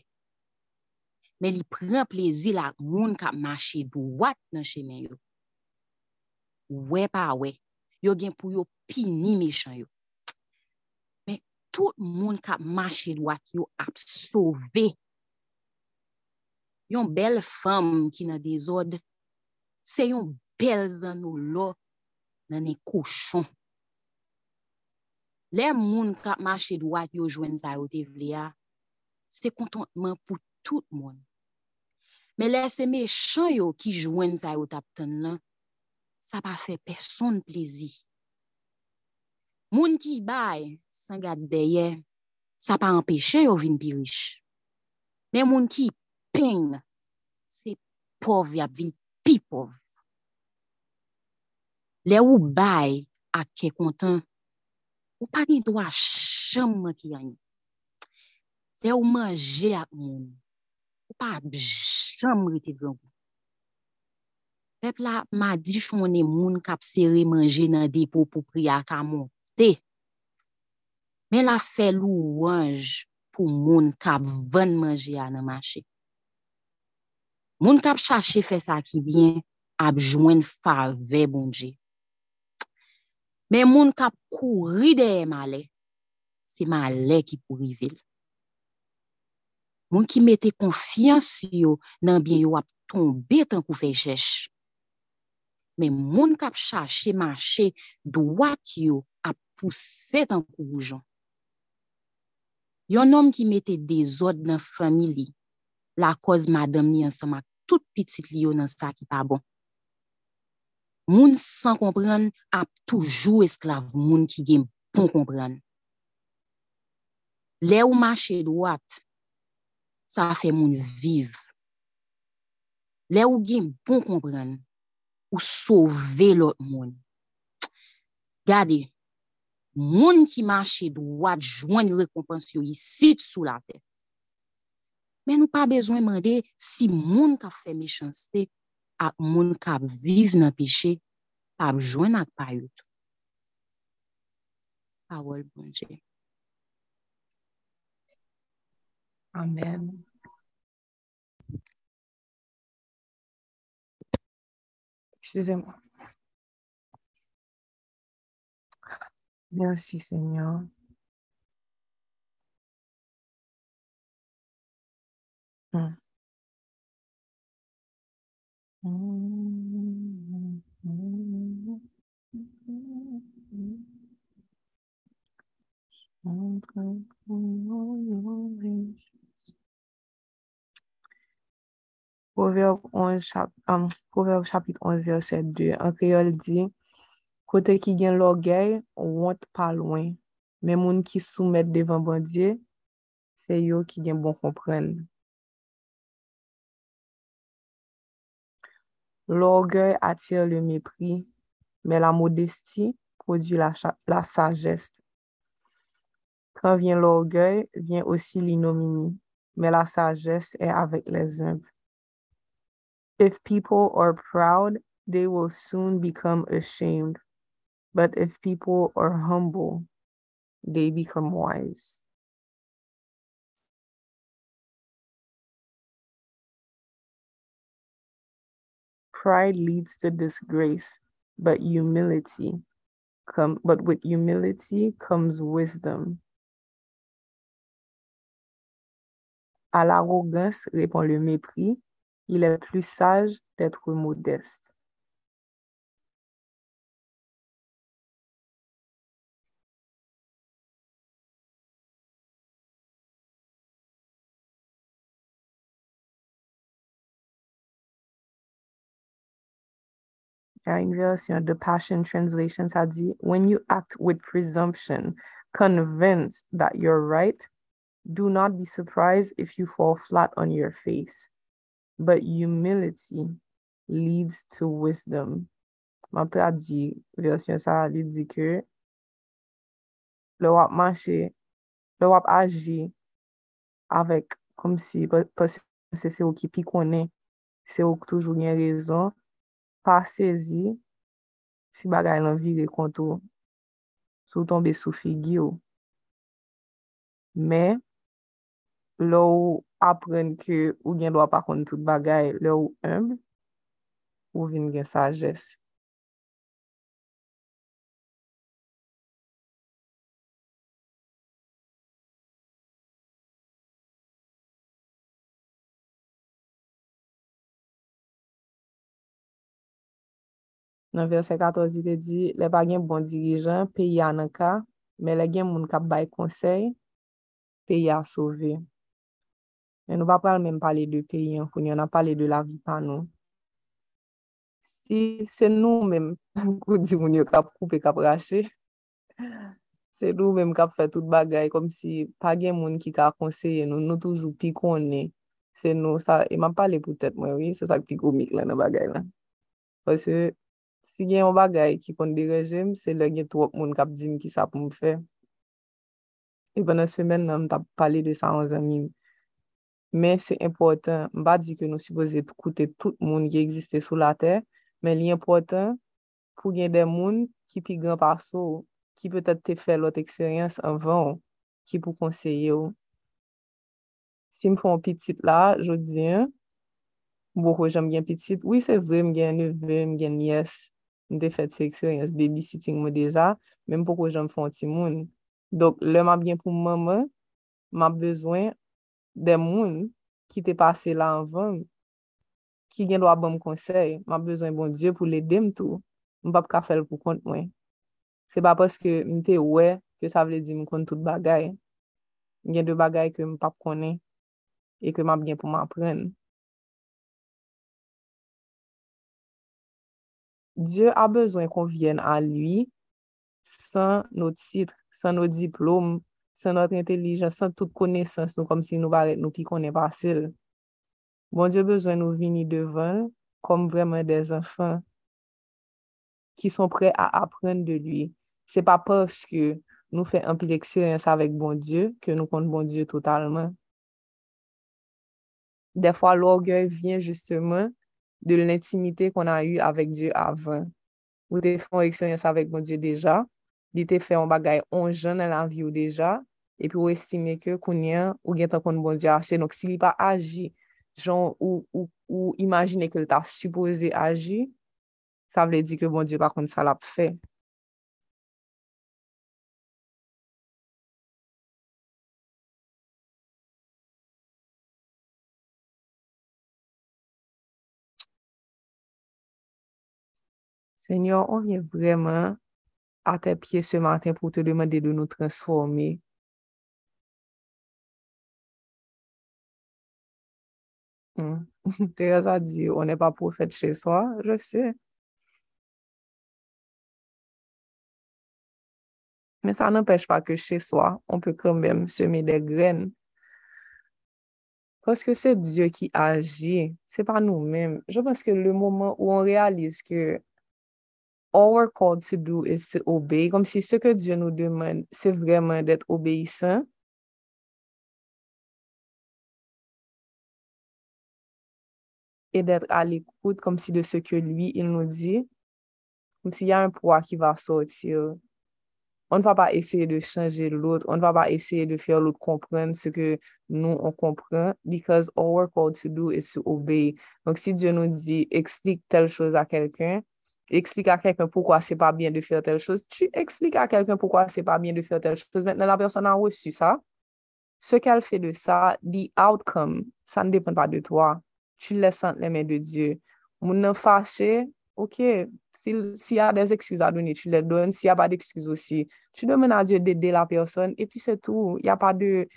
[1.38, 5.18] men li pren plezi la moun kap mache douat nan chemen yo.
[6.90, 7.52] We pa we,
[8.02, 9.86] yo gen pou yo pini mechan yo.
[11.30, 11.38] Men
[11.70, 14.88] tout moun kap mache douat yo ap sove.
[16.90, 18.98] Yon bel fam ki nan dezod,
[19.86, 21.68] se yon bel zan nou lo
[22.50, 23.46] nan e kouchon.
[25.56, 28.44] Le moun kap mache dwat yo jwen sa yo te vle ya,
[29.32, 31.16] se kontantman pou tout moun.
[32.38, 35.38] Me le se me chan yo ki jwen sa yo tap ten lan,
[36.20, 37.88] sa pa fe person plezi.
[39.72, 41.96] Moun ki bay, san gade deye,
[42.60, 44.38] sa pa empeshe yo vin pi rich.
[45.32, 45.88] Men moun ki
[46.36, 46.76] ping,
[47.48, 47.74] se
[48.20, 48.92] pov yap vin
[49.24, 49.72] pi pov.
[52.08, 53.02] Le ou bay
[53.36, 54.22] ak ke kontan,
[55.20, 57.34] Ou pa ni do a chanman ki yanyi.
[58.78, 60.30] Te ou manje ak moun.
[61.10, 63.08] Ou pa chanm rete te gangou.
[64.78, 69.26] Pep la ma di chounen moun kap sere manje nan depo pou priya ka moun
[69.58, 69.74] te.
[71.34, 73.02] Men la fe lou wanj
[73.34, 74.22] pou moun kap
[74.54, 75.82] ven manje a nan mache.
[77.58, 79.42] Moun kap chache fe sa ki byen
[79.82, 81.74] ap jwen fave bonje.
[83.50, 85.62] Men moun kap kou rideye male,
[86.44, 87.94] se male ki pou rivel.
[89.88, 94.48] Moun ki mette konfians yo nan bien yo ap tombe tan kou fejèch.
[95.80, 97.70] Men moun kap chache mache
[98.04, 101.00] dwak yo ap pousse tan kou roujon.
[102.92, 105.30] Yon nom ki mette dezod nan famili,
[105.96, 109.40] la koz madam ni ansama tout pitit li yo nan sa ki pa bon.
[111.08, 115.56] moun san kompran ap toujou esklav moun ki gen pon kompran.
[117.64, 118.84] Le ou mache dwat,
[120.06, 121.32] sa fe moun viv.
[123.10, 124.54] Le ou gen pon kompran,
[125.32, 126.92] ou sove lot moun.
[128.48, 128.84] Gade,
[129.74, 133.80] moun ki mache dwat jwen rekompansyo yi sit sou la te.
[135.28, 138.46] Men nou pa bezwen mande si moun ka fe mechansite
[139.06, 140.92] ak moun ka vive nan peche
[141.58, 142.76] pa jwen ak payot.
[145.08, 145.88] Pawol bonje.
[149.32, 150.04] Amen.
[155.22, 155.74] Excusez-moi.
[159.52, 160.62] Merci Seigneur.
[165.72, 166.07] Hmm.
[182.34, 185.74] Proverbe, 11, chap, um, Proverbe chapitre 11, verset 2.
[185.80, 186.70] En créole dit,
[187.50, 190.12] kote ki gen l'orgueil, wont pa loin.
[190.62, 192.54] Men moun ki soumet devan bandye,
[193.42, 194.92] se yo ki gen bon kompren.
[199.28, 201.26] L'orgueil attire le mépris,
[201.84, 203.72] mais la modestie produit la,
[204.06, 204.92] la sagesse.
[206.54, 209.16] Quand vient l'orgueil, vient aussi l'ignominie,
[209.56, 211.68] mais la sagesse est avec les humbles.
[213.18, 217.18] If people are proud, they will soon become ashamed.
[217.94, 219.84] But if people are humble,
[220.66, 222.00] they become wise.
[229.20, 231.00] Pride leads to disgrace,
[231.40, 232.62] but humility
[233.26, 236.20] come but with humility comes wisdom.
[239.72, 241.80] À l'arrogance répond le mépris,
[242.28, 244.72] il est plus sage d'être modeste.
[260.76, 265.14] une version de Passion Translation, ça dit When you act with presumption,
[265.52, 267.40] convinced that you're right,
[268.12, 271.30] do not be surprised if you fall flat on your face.
[271.98, 273.28] But humility
[273.88, 275.48] leads to wisdom.
[276.12, 278.62] Ma traduit version ça, lui dit que
[280.38, 281.34] le wap marché,
[282.00, 282.92] le wap agit
[283.90, 287.10] avec comme si parce que c'est ou qui pi on est,
[287.80, 289.12] ou toujours une raison.
[289.88, 290.76] pa sezi,
[291.72, 293.22] si bagay nan vire kontou,
[294.28, 295.46] sou tombe sou figi yo.
[297.32, 297.80] Men,
[299.00, 303.16] lò ou apren ke ou gen do apakon tout bagay, lò ou humble,
[304.36, 305.54] ou vin gen sajes.
[320.98, 324.56] Nan verset 14, te di, le pa gen bon dirijan, peyi anan ka,
[324.98, 326.72] men le gen moun kap bay konsey,
[327.70, 328.56] peyi a sove.
[329.86, 332.40] Men nou pa pral men pale de peyi an, koun yon an pale de la
[332.42, 333.06] vi pa nou.
[334.66, 336.10] Si se nou men,
[336.64, 338.42] kou di moun yo kap koupe kap rache,
[339.94, 343.70] se nou men kap fe tout bagay, kom si pa gen moun ki ka konseye
[343.70, 345.14] nou, nou toujou pi konen.
[345.58, 348.44] Se nou, sa, e man pale pou tèt mwen, oui, se sak pi komik la
[348.50, 349.06] nan bagay la.
[349.86, 350.34] Pwese,
[350.86, 354.30] si gen yon bagay ki kon derejem, se le gen trop moun kap din ki
[354.32, 354.96] sa pou m fe.
[356.58, 358.88] E banan semen nan m tap pale de sa an zanmim.
[359.92, 363.96] Men se important, m ba di ke nou suppose koute tout moun ki egziste sou
[363.96, 364.42] la ter,
[364.84, 365.78] men li important
[366.38, 368.64] pou gen den moun ki pi gran par sou,
[368.98, 371.16] ki petet te fe lot eksperyans anvan,
[371.68, 372.72] ki pou konseye yo.
[374.34, 376.28] Si m fon pitit la, jodi an,
[377.38, 378.42] Mboko jom gen pitit.
[378.42, 380.72] Oui, se vre m gen neve, m gen yes.
[381.10, 383.28] M de fet se eksperyans babysitting mwen deja.
[383.70, 385.04] Men mpoko jom fon ti moun.
[385.54, 387.04] Dok, le m ap gen pou mama,
[387.70, 388.50] m ap bezwen
[389.14, 389.86] de moun
[390.32, 391.62] ki te pase la anvan.
[392.74, 394.00] Ki gen do a bom konsey.
[394.02, 395.78] M ap bezwen bon Diyo pou le dem tou.
[396.26, 397.46] M pap ka fel pou kont mwen.
[398.34, 401.52] Se pa poske m te we ke sa vle di m kont tout bagay.
[402.44, 404.00] M Gen de bagay ke m pap konen.
[404.82, 406.08] E ke m ap gen pou m apren.
[410.58, 412.64] Diyo a bezwen kon vyen a lui
[413.46, 416.00] san nou titre, san nou diplom,
[416.34, 420.26] san nou intelijans, san tout konesans nou kom si nou baret nou pi konen pasil.
[421.30, 423.06] Bon, Diyo bezwen nou vini devan
[423.46, 424.82] kom vremen de zanfan
[426.38, 428.02] ki son pre a apren de lui.
[428.50, 429.60] Se pa poske
[429.94, 433.54] nou fe anpi l'eksperyans avek bon Diyo ke nou kont bon Diyo totalman.
[435.78, 437.70] De fwa l'orgey vyen justemen
[438.22, 440.66] de l'intimité qu'on a eu avec Dieu avant.
[441.28, 443.20] Ou te fè yon eksperyans avèk bon Diyo deja,
[443.76, 446.16] di te fè yon bagay onjan nan la vi ou deja,
[446.56, 449.36] epi ou estime ke kounyen ou gen tan kon bon Diyo ase.
[449.40, 450.48] Nonk si li pa aji,
[450.98, 454.46] jan ou, ou, ou imagine ke l ta suppose aji,
[455.34, 457.12] sa vle di ke bon Diyo pa kon sa la pfe.
[470.88, 472.34] Seigneur, on vient vraiment
[473.04, 476.00] à tes pieds ce matin pour te demander de nous transformer.
[481.16, 481.44] Hmm.
[481.96, 484.72] Thérèse a dit, on n'est pas prophète chez soi, je sais.
[489.42, 492.92] Mais ça n'empêche pas que chez soi, on peut quand même semer des graines.
[494.82, 497.82] Parce que c'est Dieu qui agit, c'est pas nous-mêmes.
[497.88, 500.22] Je pense que le moment où on réalise que
[501.32, 503.28] all we're called to do is to obey.
[503.28, 506.66] Kom si se ke Diyo nou deman, se vreman det obeysan.
[512.32, 515.20] E det al ekout kom si de se ke lui il nou di.
[516.22, 518.16] Kom si y a un poa ki va sotir.
[519.10, 520.84] On va pa eseye de chanje l'out.
[520.88, 523.14] On va pa eseye de fè l'out kompren se ke
[523.48, 524.52] nou on kompren.
[524.68, 526.94] Because all we're called to do is to obey.
[527.24, 530.04] Donc si Diyo nou di, eksplike tel chose a kelken,
[530.50, 533.96] explique à quelqu'un pourquoi c'est pas bien de faire telle chose, tu expliques à quelqu'un
[533.96, 535.44] pourquoi c'est pas bien de faire telle chose.
[535.44, 536.78] Maintenant, la personne a reçu ça.
[537.60, 541.20] Ce qu'elle fait de ça, the outcome, ça ne dépend pas de toi.
[541.58, 543.00] Tu laisses entre les mains de Dieu.
[543.40, 544.46] Mon fâché,
[544.76, 545.02] ok,
[545.52, 547.72] s'il y a des excuses à donner, tu les donnes.
[547.72, 551.00] S'il n'y a pas d'excuses aussi, tu demandes à Dieu d'aider la personne et puis
[551.00, 551.58] c'est tout.
[551.60, 552.28] Il n'y a pas de...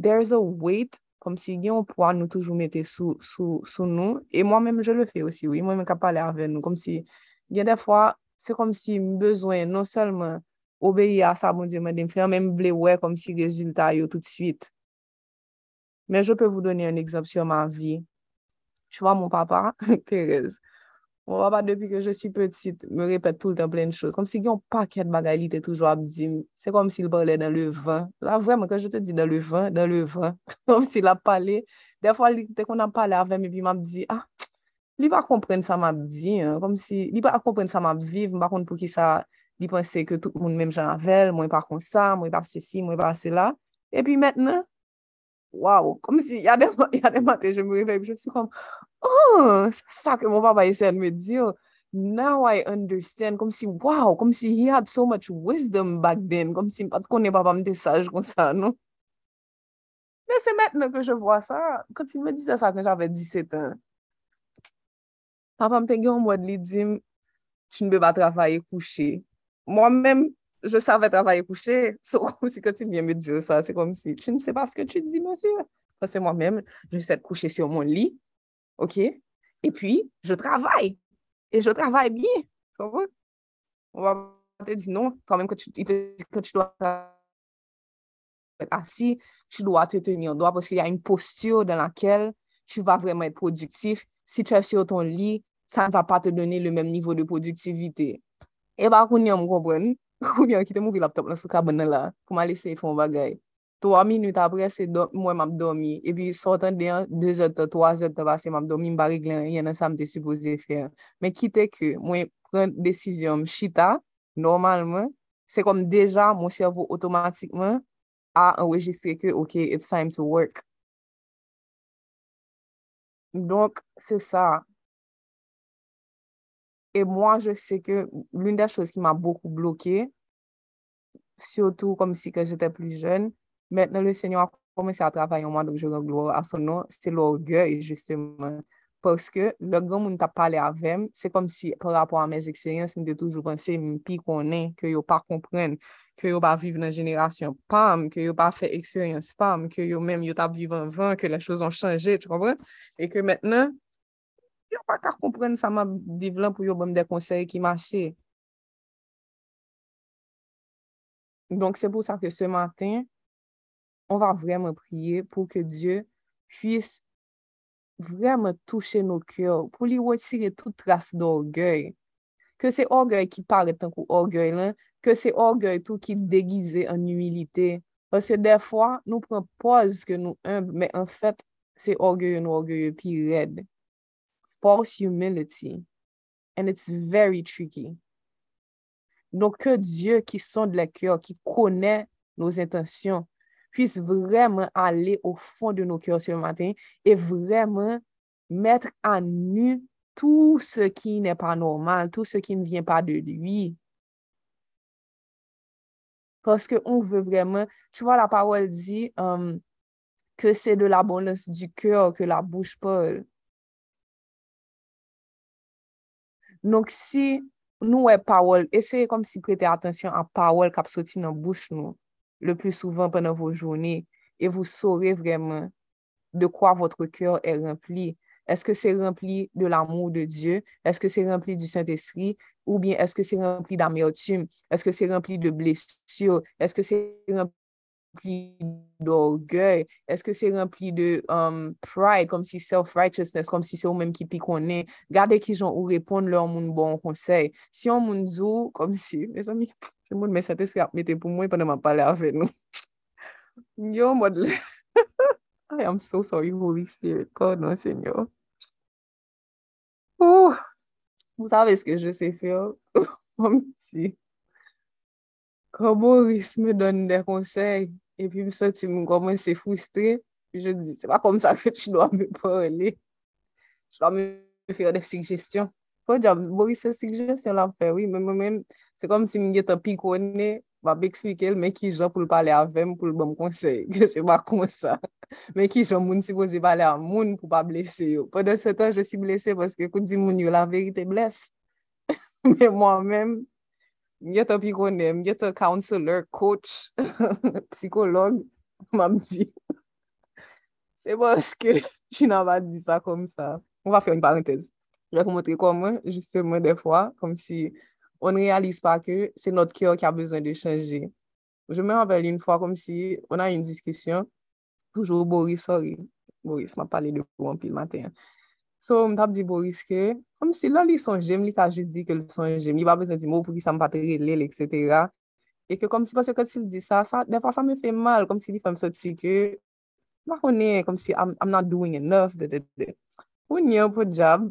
[0.00, 4.20] There's a weight comme si un poids nous toujours mettre sous, sous, sous nous.
[4.30, 5.62] Et moi-même, je le fais aussi, oui.
[5.62, 7.06] Moi-même, je parle avec nous, comme si
[7.52, 10.42] gen defwa, se kom si m bezwen non selman
[10.84, 13.96] obeyi a sa bon diye mwen dem fè, men m ble wè kom si rezultat
[13.98, 14.70] yo tout suite.
[16.08, 18.04] Men je peux vous donner un exemple sur ma vie.
[18.90, 19.74] Tu vois, mon papa,
[20.06, 20.58] Thérèse,
[21.26, 24.14] mon papa, depuis que je suis petite, me répète tout le temps plein de choses.
[24.14, 26.44] Comme si yon paquet de bagarre, il était toujours abdime.
[26.58, 28.08] C'est comme s'il parlait dans le vent.
[28.20, 30.34] Là, vraiment, quand je te dis dans le vent, dans le vent,
[30.66, 31.64] comme s'il a parlé.
[32.02, 34.26] Des fois, dès qu'on a parlé avec, et puis il m'a dit, ah,
[35.00, 38.50] li pa kompren sa map di, kom si, li pa kompren sa map viv, mba
[38.52, 39.24] kon pou ki sa,
[39.58, 42.62] li pense ke tout moun menm jan avel, mwen pa kon sa, mwen pa se
[42.62, 43.50] si, mwen pa se la,
[43.94, 44.62] epi metnen,
[45.54, 46.70] waw, kom si, yade
[47.22, 48.50] mante, je mou reveb, je sou kom,
[49.02, 49.70] oh,
[50.02, 51.42] sa ke mwen papa baye an me di
[51.94, 56.54] now I understand, kom si, waw, kom si he had so much wisdom back then,
[56.54, 58.74] kom si pat konen papa mte saj kon sa, nou.
[60.26, 61.58] Men se metnen ke je vwa sa,
[61.94, 63.78] konti mwen dise sa kon jave 17 an,
[65.60, 66.96] Papa mte gen mwad li dim,
[67.74, 69.22] tu nbe va travaye kouche.
[69.70, 70.24] Mwen men,
[70.64, 73.94] je save travaye kouche, so kom si kont il mwen me diyo sa, se kom
[73.98, 75.52] si, tu nse pa ske tu di, monsi?
[76.02, 78.10] Fase mwen men, je set kouche si yo moun li,
[78.78, 78.98] OK?
[79.64, 80.98] Et puis, je travaille.
[81.50, 82.42] Et je travaille bien.
[82.78, 84.30] On va
[84.66, 86.76] te dire non, quand même que tu, que tu dois
[88.70, 92.32] assis, tu dois te tenir droit parce qu'il y a une posture dans laquelle
[92.66, 94.06] tu vas vraiment être productif.
[94.24, 97.14] Si tu es sur ton lit, ça ne va pas te donner le même niveau
[97.14, 98.22] de productivité.
[98.74, 99.92] E ba koun yon m konpwen,
[100.24, 102.94] koun yon ki te mouvi laptop dans ce kabon là pour pou laisser faire un
[102.94, 103.14] bagage.
[103.14, 103.40] bagay.
[103.80, 107.68] 3 minute apre se do, mwen m ap domi, e pi sotan de 2 zote,
[107.70, 110.56] 3 zote basi m ap domi, m barik lan, yon an sa m te supose
[110.64, 110.88] fer.
[111.22, 113.92] Men kite ke mwen pren desisyon m chita,
[114.34, 115.12] normalman,
[115.46, 117.78] se kom deja m servo otomatikman
[118.34, 120.64] a enregistre ke, ok, it's time to work.
[123.34, 124.64] Donc, c'est ça.
[126.94, 130.12] Et moi, je sais que l'une des choses qui m'a beaucoup bloquée,
[131.36, 133.32] surtout comme si que j'étais plus jeune,
[133.70, 136.58] maintenant le Seigneur a commencé à travailler en moi, donc je rends gloire à son
[136.58, 138.60] nom, c'est l'orgueil, justement.
[139.02, 142.48] Parce que le grand monde t'a parlé avec, c'est comme si par rapport à mes
[142.48, 145.76] expériences, je me toujours pensé, puis qu'on est, que yo pas comprendre.
[146.16, 150.00] ke yo ba vive nan jenerasyon pam, ke yo ba fe eksperyans pam, ke yo
[150.00, 152.60] menm yo tap vive anvan, ke la chouz an chanje, tu kompren?
[152.98, 153.74] E ke mentenan,
[154.70, 155.86] yo pa ka kompren sa ma
[156.20, 158.12] divlan pou yo bom de konsey ki mache.
[161.50, 163.04] Donk se pou sa ke se matin,
[164.10, 166.02] on va vremen priye pou ke Diyo
[166.54, 167.00] pwis
[167.98, 171.92] vremen touche nou kyo, pou li wotire tout tras d'orgey.
[172.60, 174.74] Ke se orgey ki pare tankou orgey lan,
[175.04, 177.82] ke se orgey tou ki degize an humilite.
[178.12, 181.42] Paske defwa nou prepoz ke nou humble, men an fèt
[181.80, 183.60] se orgey nou orgey pi red.
[184.62, 185.82] Force humility.
[186.56, 187.96] And it's very tricky.
[189.34, 192.06] Donk ke Diyo ki son de la kyo, ki konen
[192.38, 193.24] nou intasyon,
[193.74, 197.98] pwis vremen ale ou fon de nou kyo se maten, e vremen
[198.46, 199.80] mette an nu
[200.14, 203.72] tout se ki ne pa normal, tout se ki ne vyen pa de lui.
[206.44, 209.60] Parce qu'on veut vraiment, tu vois, la parole dit um,
[210.36, 213.24] que c'est de l'abondance du cœur que la bouche parle.
[216.62, 217.42] Donc, si
[217.80, 221.70] nous, est parole, essayez comme si prêter attention à parole qui sorti dans la bouche
[221.70, 221.96] nous.
[222.40, 224.06] le plus souvent pendant vos journées
[224.38, 225.70] et vous saurez vraiment
[226.34, 228.16] de quoi votre cœur est rempli.
[228.46, 230.62] Est-ce que c'est rempli de l'amour de Dieu?
[230.84, 232.36] Est-ce que c'est rempli du Saint-Esprit?
[232.66, 234.46] Ou bien est-ce que c'est rempli d'amertume?
[234.70, 236.42] Est-ce que c'est rempli de blessure?
[236.58, 238.56] Est-ce que c'est rempli
[239.00, 239.86] d'orgueil?
[240.08, 244.12] Est-ce que c'est rempli de um, pride, comme si self-righteousness, comme si c'est ou même
[244.12, 244.84] qui pi konen?
[245.12, 247.52] Gade ki jan ou repon lor moun bon konsey.
[247.72, 249.68] Si yon moun zou, kom si, mes ami,
[250.08, 252.48] se moun men Saint-Esprit ap mette pou mwen panan man pale ave nou.
[253.98, 254.56] Yo, mod le...
[255.80, 257.28] I am so sorry, Holy Spirit.
[257.34, 258.26] Pardon, Seigneur.
[260.18, 260.54] Oh,
[261.36, 262.72] vous savez ce que je sais faire?
[263.38, 264.16] Mon petit.
[265.72, 270.22] Quand Boris me donne des conseils et puis me sentis comment c'est frustré.
[270.52, 272.96] Puis je dis, c'est pas comme ça que tu dois me parler.
[273.90, 274.38] Tu dois me
[274.72, 275.68] faire des suggestions.
[276.06, 278.62] Quand j'ai Boris, ces suggestions-là, oui, mais moi-même,
[279.00, 282.28] c'est comme si je m'étais piconné va pe eksplike l men ki jan pou l
[282.28, 284.98] pale avem pou l bom konsey, ke se ba kon sa.
[285.56, 288.26] Men ki jan moun si pose pale a moun pou pa blese yo.
[288.32, 291.48] Pendant se tan, je si blese paske kou di moun yo la verite blese.
[292.44, 293.32] men mwen men,
[294.20, 296.90] mwen te pikone, mwen te counselor, coach,
[297.72, 298.42] psikolog,
[298.92, 299.48] mwen mdi.
[301.04, 301.80] se paske,
[302.12, 303.56] jina va di sa kom sa.
[303.84, 304.68] On va fe yon parentez.
[305.12, 307.70] Je va pou montre kon mwen, juste mwen defwa, kom si...
[308.24, 311.12] on ne réalise pas que c'est notre cœur qui a besoin de changer.
[311.68, 314.26] Je me rappelle une fois comme si on a une discussion,
[314.94, 315.98] toujours Boris, sorry,
[316.42, 318.10] Boris m'a parlé de vous en pile matin.
[318.80, 321.88] So, m tap di Boris ke, kom si la li son jem, li ka jist
[321.92, 324.18] di ke li son jem, li ba bezan di mou pou ki sa m patre
[324.20, 325.04] lel, etc.
[325.68, 327.92] E ke kom si, paswe kat si li di sa, sa, defa sa me fe
[327.96, 329.38] mal, kom si li fem soti ke,
[330.28, 332.92] ma konen, kom si I'm, I'm not doing enough, de de de.
[333.48, 334.44] Ou nyen pou jab,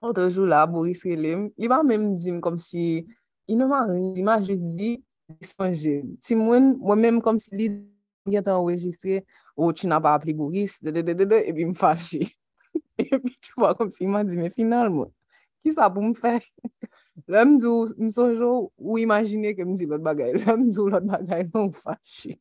[0.00, 3.04] an tojou la, Boris Relem, li ba mèm dim kom si,
[3.50, 4.90] inouman rizima, je di,
[5.44, 6.00] sonje.
[6.24, 7.68] Ti mwen, mwen mèm kom si li
[8.30, 9.20] gen tan enregistre,
[9.58, 12.22] ou tu nan pa apli Boris, de de de de de, e bi m fache.
[13.00, 15.12] e epi tu wwa kom si man di, me final mwen,
[15.60, 16.38] ki sa pou m fè?
[17.30, 20.88] Lè m zou, m sonjou, ou imagine ke m di lot bagay, lè m zou
[20.88, 22.38] lot bagay, m fache.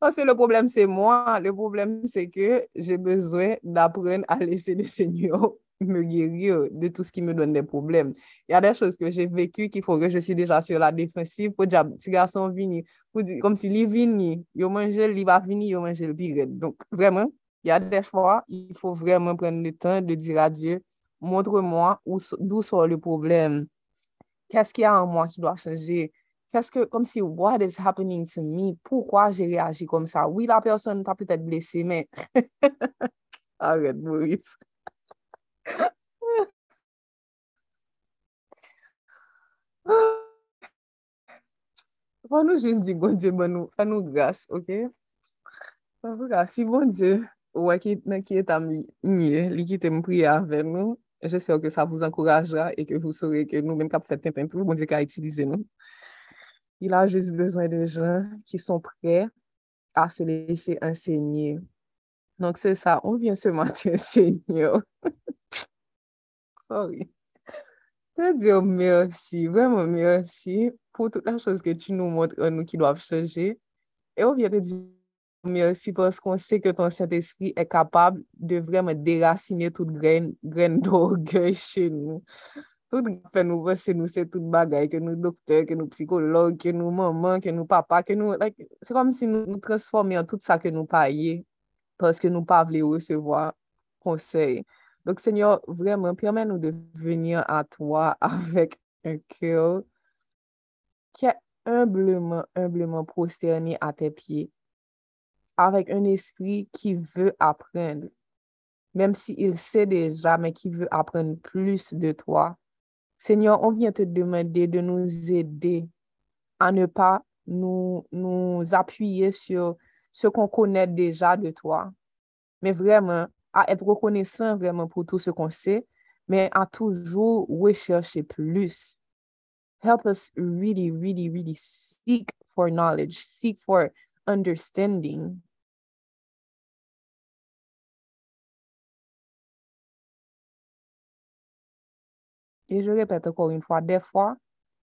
[0.00, 1.36] Pase le problem se moi.
[1.44, 5.50] Le problem se ke, jè bezwen d'apren a lese le Seigneur
[5.80, 8.12] me guérir de tout ce qui me donne des problèmes.
[8.48, 10.78] Il y a des choses que j'ai vécues qui font que je suis déjà sur
[10.78, 12.84] la défensive pour dire, petit garçon vini,
[13.40, 16.46] comme si il vini, il mange, il va venir, il mange le pire.
[16.46, 17.30] Donc, vraiment,
[17.64, 20.82] il y a des fois, il faut vraiment prendre le temps de dire à Dieu,
[21.20, 22.00] montre-moi
[22.38, 23.66] d'où sort le problème.
[24.48, 26.12] Qu'est-ce qu'il y a en moi qui doit changer?
[26.52, 28.74] Qu'est-ce que, comme si, what is happening to me?
[28.82, 30.28] Pourquoi j'ai réagi comme ça?
[30.28, 32.08] Oui, la personne t'a peut-être blessé, mais
[33.58, 34.56] arrête, Maurice.
[42.30, 44.68] Fwa nou jen di bon Dje ban nou, fwa nou grase, ok?
[45.98, 47.16] Fwa nou grase, si bon Dje
[47.58, 48.68] wakit nan ki etam
[49.02, 50.94] miye, li ki tem priye avèm nou,
[51.26, 54.36] jesper ke sa vous ankorajra e ke vous saure ke nou men kap fèt ten
[54.36, 55.66] ten tou, bon Dje ka itilize nou.
[56.80, 59.24] Il a jes bezwen de jen ki son prè
[59.98, 61.58] a se lese ensegnye
[62.40, 63.00] Donc, c'est ça.
[63.04, 64.82] On vient se matin, Seigneur.
[66.68, 67.10] Sorry.
[68.16, 72.64] Te dire merci, vraiment merci pour toute la chose que tu nous montres en nous
[72.64, 73.58] qui doivent changer.
[74.16, 74.84] Et on vient te dire
[75.44, 80.80] merci parce qu'on sait que ton Saint-Esprit est capable de vraiment déraciner toute graine, graine
[80.80, 82.22] d'orgueil chez nous.
[82.90, 86.56] Tout fè nou vè se nou se tout bagay, ke nou doktor, ke nou psikolog,
[86.58, 88.34] ke nou maman, ke nou papa, ke nou...
[88.40, 91.36] Like, se kom si nou transforme an tout sa ke nou paye
[92.00, 93.52] parce que nous pas recevoir
[94.00, 94.64] conseil.
[95.04, 99.82] Donc, Seigneur, vraiment, permets-nous de venir à toi avec un cœur
[101.12, 101.36] qui est
[101.66, 104.50] humblement, humblement prosterné à tes pieds
[105.56, 108.08] avec un esprit qui veut apprendre,
[108.94, 112.56] même s'il sait déjà, mais qui veut apprendre plus de toi.
[113.18, 115.86] Seigneur, on vient te demander de nous aider
[116.58, 119.76] à ne pas nous appuyer sur
[120.12, 121.92] ce qu'on connaît déjà de toi,
[122.62, 125.86] mais vraiment à être reconnaissant vraiment pour tout ce qu'on sait,
[126.28, 128.98] mais à toujours rechercher plus.
[129.82, 133.88] Help us really, really, really seek for knowledge, seek for
[134.26, 135.40] understanding.
[142.68, 144.36] Et je répète encore une fois, des fois,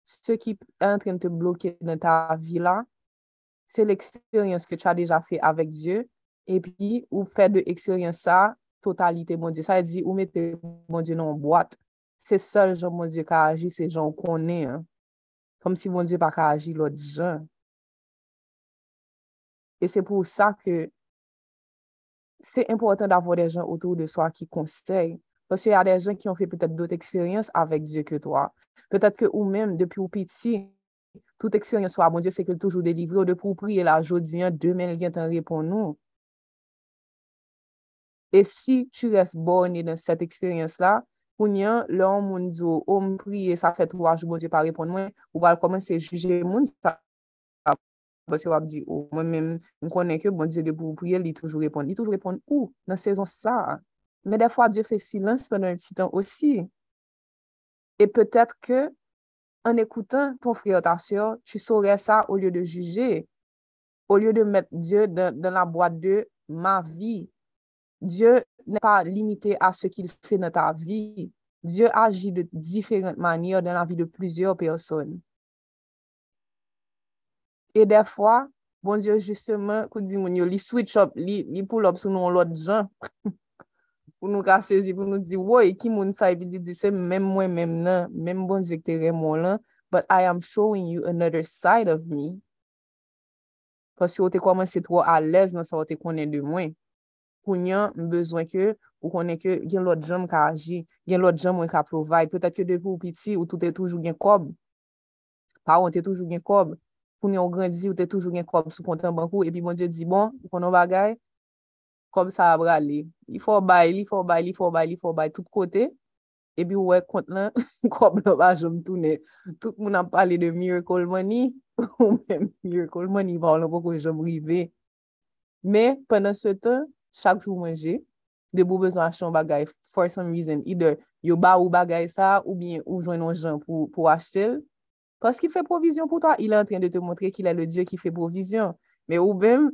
[0.05, 2.83] ce qui est en train de te bloquer dans ta vie là,
[3.71, 6.01] se l'eksperyans ke tu a deja fe avèk Diyo,
[6.49, 8.51] epi ou fè de eksperyans sa,
[8.83, 9.63] totalite mon Diyo.
[9.67, 10.57] Sa e di ou mette
[10.91, 11.79] mon Diyo nan boate,
[12.19, 14.81] se sol jan mon Diyo ka aji, se jan konen.
[15.63, 17.45] Kom si mon Diyo pa ka aji lot jan.
[19.81, 20.89] E se pou sa ke
[22.43, 25.15] se important d'avou de jan otou de swa ki konsey.
[25.51, 28.49] Paske y a de jan ki yon fè petèt dot eksperyans avèk Diyo ke toa.
[28.91, 30.65] Petèt ke ou mèm, depi ou piti,
[31.41, 33.97] Tout eksperyans wap, bon Diyo, se ke l toujou delivre ou de pou priye la
[34.05, 35.95] jodian, demen l gen tan repon nou.
[38.31, 40.99] E si tu res borne dan set eksperyans la,
[41.41, 44.51] Kounyen, lè an moun zo, bon ou m priye sa fè tou waj, bon diye
[44.53, 46.99] pa repon mwen, ou wal koman se juje moun, sa
[48.29, 49.07] bose wap di ou.
[49.15, 49.47] Mwen men,
[49.81, 51.87] m konen ke bon diye de pou priye, li toujou repon.
[51.87, 53.79] Li toujou repon ou, nan sezon sa.
[54.21, 56.59] Men defwa, diye fè silans pè nan yon titan osi.
[57.97, 58.83] E pètèt ke,
[59.63, 63.27] en écoutant ton frère, ta soeur, tu saurais ça au lieu de juger,
[64.09, 67.29] au lieu de mettre Dieu dans, dans la boîte de ma vie.
[68.01, 71.31] Dieu n'est pas limité à ce qu'il fait dans ta vie.
[71.63, 75.19] Dieu agit de différentes manières dans la vie de plusieurs personnes.
[77.75, 78.47] Et des fois,
[78.83, 82.11] bon Dieu, justement, kou di moun yo, li switch up, li, li pull up sou
[82.11, 82.89] nou lot jan.
[84.21, 86.91] pou nou ka sezi, pou nou di, woy, ki moun sa epi di di se,
[86.93, 91.41] mèm mwen mèm nan, mèm bon zektere remon lan, but I am showing you another
[91.41, 92.35] side of me.
[93.97, 96.75] Paske ou te koman se tro alèz nan sa ou te konen de mwen.
[97.41, 101.73] Kounyan, mbezwen ke, ou konen ke gen lot jom ka aji, gen lot jom mwen
[101.73, 102.29] ka provide.
[102.29, 104.51] Petèt ke depo ou piti, ou tou te toujou gen kob.
[105.65, 106.77] Pa ou te toujou gen kob.
[107.21, 110.05] Kounyan ou grandzi, ou te toujou gen kob sou konten bankou, epi bon diyo di,
[110.05, 111.17] bon, konon bagay,
[112.13, 113.01] kom sa abra li.
[113.31, 115.89] Li fò bay, li fò bay, li fò bay, li fò bay, tout kote,
[116.59, 117.51] ebi wè kont lan,
[117.95, 119.17] kob lò ba jom toune.
[119.63, 121.51] Tout moun ap pale de miracle money,
[121.99, 124.67] ou men miracle money, ba wè lò pou kon jom rive.
[125.63, 127.99] Me, penan se tan, chak jou manje,
[128.51, 132.55] de bou bezon achon bagay, for some reason, either yo ba ou bagay sa, ou
[132.57, 134.11] bien ou jwen jwennon jan pou, pou
[135.21, 137.67] Paske il fè provision pou ta, il an tren de te montre ki la le
[137.69, 138.73] dieu ki fè provision.
[139.05, 139.67] Me ou bem,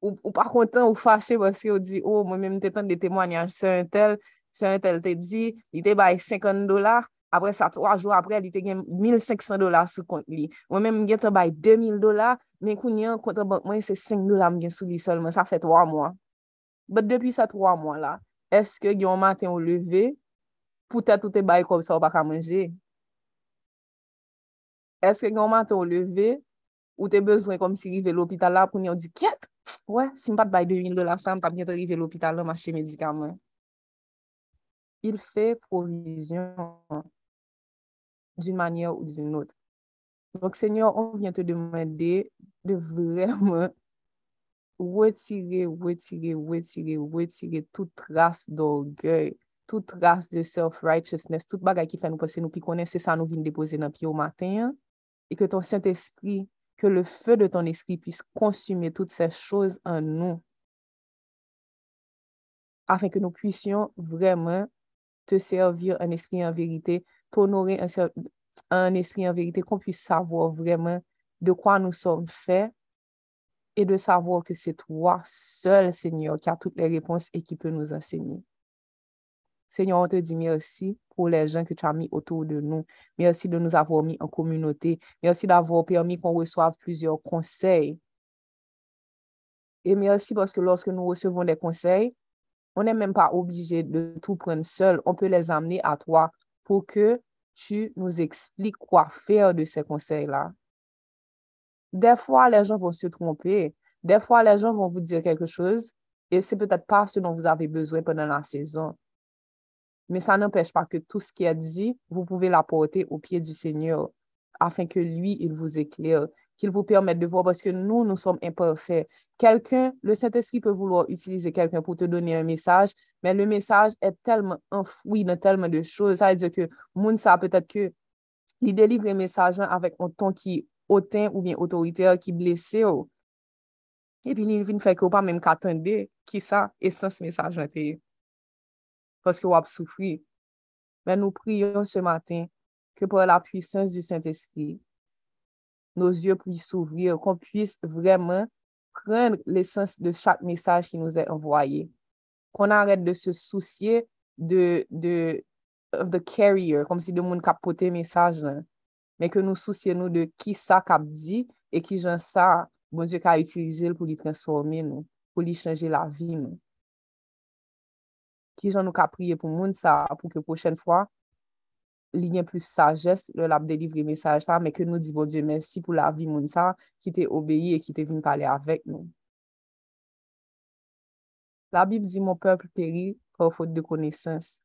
[0.00, 2.96] ou, ou pa kontan ou fache basi ou di, oh, mwen mwen te tan de
[3.00, 4.16] temwanyan, se un tel,
[4.56, 8.38] se un tel te di, li te bay 50 dolar, apre sa 3 jou apre,
[8.42, 10.46] li te gen 1500 dolar sou kont li.
[10.72, 14.52] Mwen mwen gen te bay 2000 dolar, men kounyen kontan bank mwen se 5 dolar
[14.52, 16.12] mwen gen sou li solman, sa fe 3 mwa.
[16.88, 18.14] But depi sa 3 mwa la,
[18.54, 20.12] eske yon maten ou leve,
[20.90, 22.68] pou tèt ou te bay kom sa ou baka manje?
[25.04, 26.36] Eske yon maten ou leve,
[26.96, 29.50] ou te bezwen kom si rive l'opital la pou ni ou di, ket,
[29.90, 32.46] wè, si m pat bay 2000 dolar sa, m pat mwen te rive l'opital la
[32.46, 33.36] mache medikaman.
[35.06, 36.80] Il fè provizyon
[38.36, 39.52] d'une manye ou d'une not.
[40.40, 43.70] Donc, Seigneur, on vyen te demande de vremen
[44.78, 49.36] wetire, wetire, wetire, wetire tout trace d'orgueil,
[49.66, 53.16] tout trace de self-righteousness, tout bagay ki fè nou pwese nou pi konen, se sa
[53.16, 54.74] nou vin depose nan pi ou maten,
[55.32, 56.46] e ke ton Saint-Esprit
[56.80, 60.38] ke le feu de ton esprit pise konsume tout se chose an nou,
[62.90, 64.68] afen ke nou pwisyon vremen
[65.26, 67.00] te servir an esprit an verite,
[67.34, 71.02] tonore an esprit an verite, kon pwis savo vremen
[71.42, 72.66] de kwa nou som fè,
[73.76, 77.56] et de savoir que c'est toi seul, Seigneur, qui a toutes les réponses et qui
[77.56, 78.42] peut nous enseigner.
[79.68, 82.84] Seigneur, on te dit merci pour les gens que tu as mis autour de nous.
[83.18, 84.98] Merci de nous avoir mis en communauté.
[85.22, 87.98] Merci d'avoir permis qu'on reçoive plusieurs conseils.
[89.84, 92.14] Et merci parce que lorsque nous recevons des conseils,
[92.74, 95.00] on n'est même pas obligé de tout prendre seul.
[95.06, 96.30] On peut les amener à toi
[96.64, 97.20] pour que
[97.54, 100.52] tu nous expliques quoi faire de ces conseils-là.
[101.92, 103.74] Des fois, les gens vont se tromper.
[104.02, 105.92] Des fois, les gens vont vous dire quelque chose
[106.30, 108.94] et c'est peut-être pas ce dont vous avez besoin pendant la saison.
[110.08, 113.40] Mais ça n'empêche pas que tout ce qui est dit, vous pouvez l'apporter au pied
[113.40, 114.10] du Seigneur
[114.58, 116.26] afin que lui, il vous éclaire,
[116.56, 119.06] qu'il vous permette de voir parce que nous, nous sommes imparfaits.
[119.36, 122.90] Quelqu'un, le Saint-Esprit peut vouloir utiliser quelqu'un pour te donner un message,
[123.22, 126.18] mais le message est tellement enfoui dans tellement de choses.
[126.18, 127.92] Ça veut dire que Mounsa, peut-être que
[128.62, 133.06] il délivre un message avec un ton qui oten ou bien otoriter ki blese ou.
[134.26, 137.92] Epi li vin fèk ou pa menm katande ki sa esans mesaj nan te.
[139.26, 140.16] paske wap soufri.
[141.06, 142.46] Men nou priyon se matin
[142.98, 144.78] ke pou la pwisans di Saint-Esprit,
[145.96, 148.48] nou zye pou souvrir, kon pwis vremen
[148.96, 151.86] pren l'esens de chak mesaj ki nou zè envoye.
[152.56, 154.02] Kon arèt de se souciye
[154.36, 155.42] de, de
[155.92, 158.64] of the carrier, kom si de moun kap pote mesaj lan,
[159.20, 163.08] men ke nou souciye nou de ki sa kap di e ki jan sa, bon
[163.08, 165.04] Diyo ka utilize l pou li transforme nou,
[165.34, 166.56] pou li chanje la vi nou.
[168.60, 171.04] ki jan nou ka priye pou moun sa pou ke pochen fwa,
[172.16, 175.44] li gen plus sajes le lap delivre mesaj sa, me ke nou di bon Diyo
[175.46, 178.86] mersi pou la vi moun sa, ki te obeye e ki te vin pale avek
[178.88, 179.06] nou.
[181.74, 184.56] La Bib di mon pepl peri pou fote de konesans.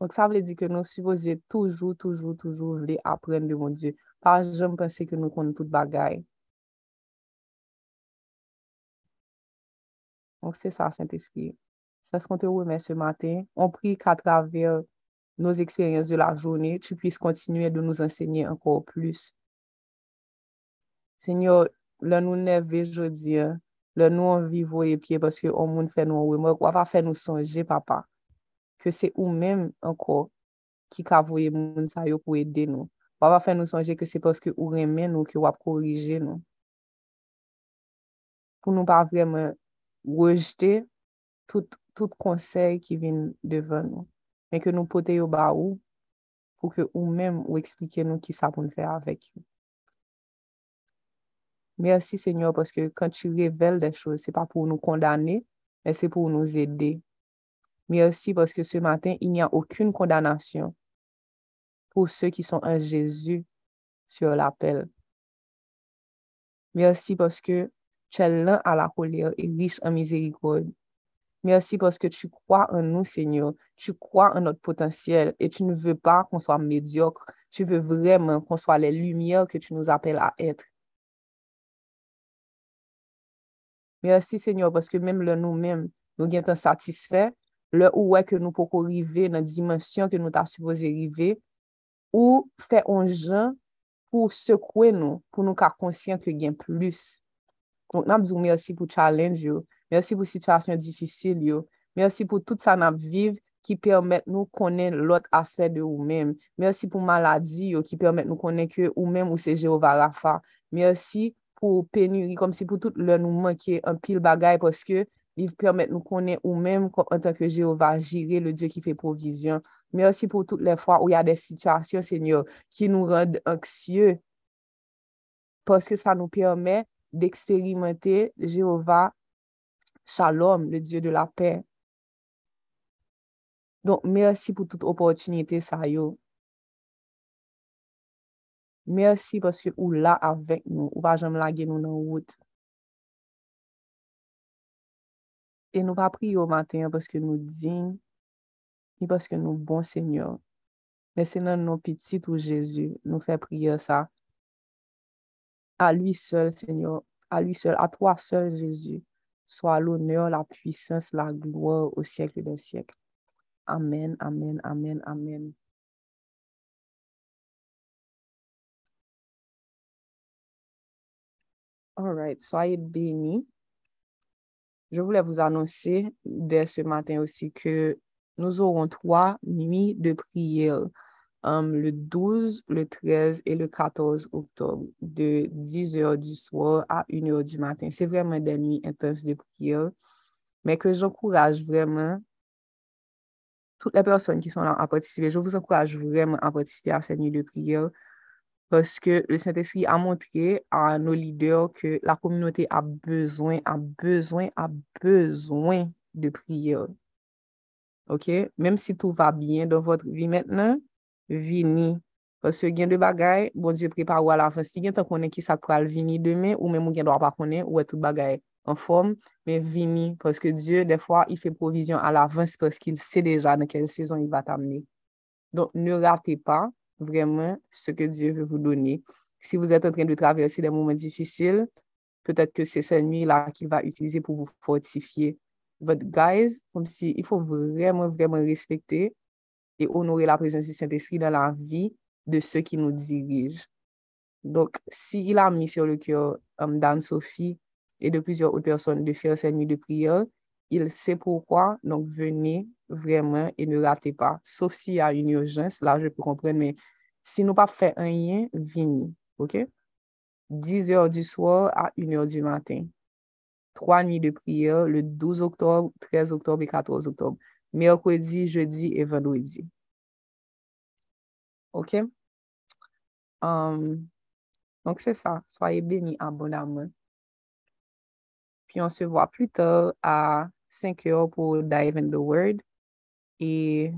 [0.00, 3.94] Donc, sa vle di ke nou supose toujou, toujou, toujou vle apren de mon Diyo.
[4.20, 6.18] Par jom pense ke nou kon tout bagay.
[10.44, 11.56] Donc, c'est ça, Saint-Esprit.
[12.04, 13.44] C'est ce qu'on te remet ce matin.
[13.56, 14.82] On prie qu'à travers
[15.38, 19.34] nos expériences de la journée, tu puisses continuer de nous enseigner encore plus.
[21.18, 21.66] Seigneur,
[22.02, 23.36] le nous neve jodi,
[23.96, 26.84] le nous en vivo e pye, paske an moun fè nou an wèmòk, on va
[26.84, 28.02] faire nous songer, papa,
[28.82, 30.26] ke se ou mèm anko
[30.92, 32.90] ki kavoye moun sa yo pou ede nou.
[33.22, 36.42] Wap a fè nou sonje ke se paske ou remè nou ki wap korije nou.
[38.60, 39.54] Pou nou pa vremen
[40.04, 40.84] rejte
[41.48, 44.06] tout konsey ki vin devan nou.
[44.52, 45.78] Men ke nou pote yo ba ou
[46.60, 49.42] pou ke ou men ou eksplike nou ki sa pou nou fè avèk yo.
[51.80, 55.40] Mersi, Senyor, poske kan tu revel de chou, se pa pou nou kondane,
[55.82, 57.00] men se pou nou zede.
[57.88, 60.74] Merci parce que ce matin, il n'y a aucune condamnation
[61.90, 63.44] pour ceux qui sont en Jésus
[64.06, 64.88] sur l'appel.
[66.74, 67.40] Merci parce
[68.16, 70.70] Celle-là à la colère et riche en miséricorde.
[71.42, 73.54] Merci parce que tu crois en nous, Seigneur.
[73.74, 77.26] Tu crois en notre potentiel et tu ne veux pas qu'on soit médiocre.
[77.50, 80.64] Tu veux vraiment qu'on soit les lumières que tu nous appelles à être.
[84.04, 85.88] Merci, Seigneur, parce que même le nous-mêmes,
[86.18, 87.30] nous sommes nous satisfaits.
[87.72, 91.40] Le où est que nous pouvons arriver dans la dimension que nous t'as supposé arriver,
[92.12, 93.56] ou faire un jeun
[94.12, 97.23] pour secouer nous, pour nous car conscient que gain plus.
[97.92, 99.62] Donk nan bzou mersi pou challenge yo,
[99.92, 101.64] mersi pou situasyon difisil yo,
[101.96, 106.34] mersi pou tout sa nan viv ki permèt nou konen lot aspet de ou mèm.
[106.60, 110.38] Mersi pou maladi yo ki permèt nou konen ke ou mèm ou se Jehova Rafa.
[110.74, 115.06] Mersi pou penuri, kom si pou tout lè nou manke an pil bagay poske
[115.38, 119.64] li permèt nou konen ou mèm an tanke Jehova jire le Diyo ki fe provizyon.
[119.94, 124.18] Mersi pou tout lè fwa ou ya de situasyon, Senyor, ki nou rende anksye
[125.64, 126.84] poske sa nou permèt
[127.14, 129.14] d'expérimenter Jéhovah
[130.04, 131.64] Shalom, le Dieu de la paix.
[133.84, 136.18] Donc, merci pour toute opportunité, ça yo.
[138.86, 142.30] Merci parce que ou là avec nous, ou pas jamais laguer nous dans la route.
[145.72, 147.96] Et nous pas prier au matin parce que nous dignes,
[149.00, 150.38] ni parce que nous bon Seigneur.
[151.16, 154.10] Mais c'est dans nos petits ou Jésus, nous fait prier ça.
[155.78, 159.02] À lui seul, Seigneur, à lui seul, à toi seul, Jésus,
[159.48, 162.96] soit l'honneur, la puissance, la gloire au siècle des siècles.
[163.66, 165.52] Amen, amen, amen, amen.
[171.96, 173.46] All right, soyez bénis.
[174.90, 177.98] Je voulais vous annoncer dès ce matin aussi que
[178.38, 180.86] nous aurons trois nuits de prière
[181.44, 187.04] um, le 12, le 13 et le 14 octobre de 10 heures du soir à
[187.12, 187.88] 1 heure du matin.
[187.90, 189.90] C'est vraiment des nuits intenses de prière,
[190.64, 192.20] mais que j'encourage vraiment
[193.78, 195.30] toutes les personnes qui sont là à participer.
[195.30, 197.90] Je vous encourage vraiment à participer à cette nuit de prière
[198.70, 203.76] parce que le Saint-Esprit a montré à nos leaders que la communauté a besoin, a
[203.76, 204.68] besoin, a
[205.02, 206.86] besoin de prière.
[208.08, 208.30] OK?
[208.58, 210.78] Même si tout va bien dans votre vie maintenant,
[211.28, 211.94] vini.
[212.44, 215.56] Pwese gen de bagay, bon diyo prepa ou ala avansi, gen tan konen ki sa
[215.56, 218.36] pral vini demen, ou men moun gen do pa konen, ou e tout bagay
[218.68, 219.14] en form,
[219.48, 223.70] men vini, pwese diyo defwa, i fe provision ala avansi, pwese ki se deja nan
[223.70, 224.82] kel sezon i va tamne.
[225.54, 226.66] Don, ne rate pa,
[227.00, 228.98] vremen, se ke diyo ve vous donne.
[229.40, 231.66] Si vous êtes en train de traverser des moments difficiles,
[232.24, 235.38] peut-être que c'est cette nuit-là qu'il va utiliser pour vous fortifier.
[235.80, 239.14] But guys, comme si, il faut vraiment, vraiment respecter
[239.78, 241.94] et honorer la présence du Saint-Esprit dans la vie
[242.26, 243.64] de ceux qui nous dirigent.
[244.42, 247.58] Donc, s'il a mis sur le cœur um, d'Anne-Sophie
[248.00, 250.24] et de plusieurs autres personnes de faire cette nuit de prière,
[250.70, 251.78] il sait pourquoi.
[251.82, 254.40] Donc, venez vraiment et ne ratez pas.
[254.44, 256.76] Sauf s'il y a une urgence, là, je peux comprendre, mais
[257.22, 259.10] si nous pas fait un lien, venez.
[259.38, 259.56] OK?
[260.50, 262.86] 10 heures du soir à 1 heure du matin.
[263.72, 267.38] Trois nuits de prière le 12 octobre, 13 octobre et 14 octobre.
[267.74, 269.66] Mercredi, jeudi et vendredi.
[271.72, 271.96] OK?
[273.42, 274.06] Um,
[274.84, 275.42] donc, c'est ça.
[275.48, 276.88] Soyez bénis abondamment.
[278.68, 282.58] Puis, on se voit plus tard à 5 heures pour Dive in the Word
[283.40, 283.92] et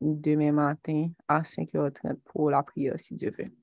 [0.00, 3.57] demain matin à 5h30 pour la prière, si Dieu veut.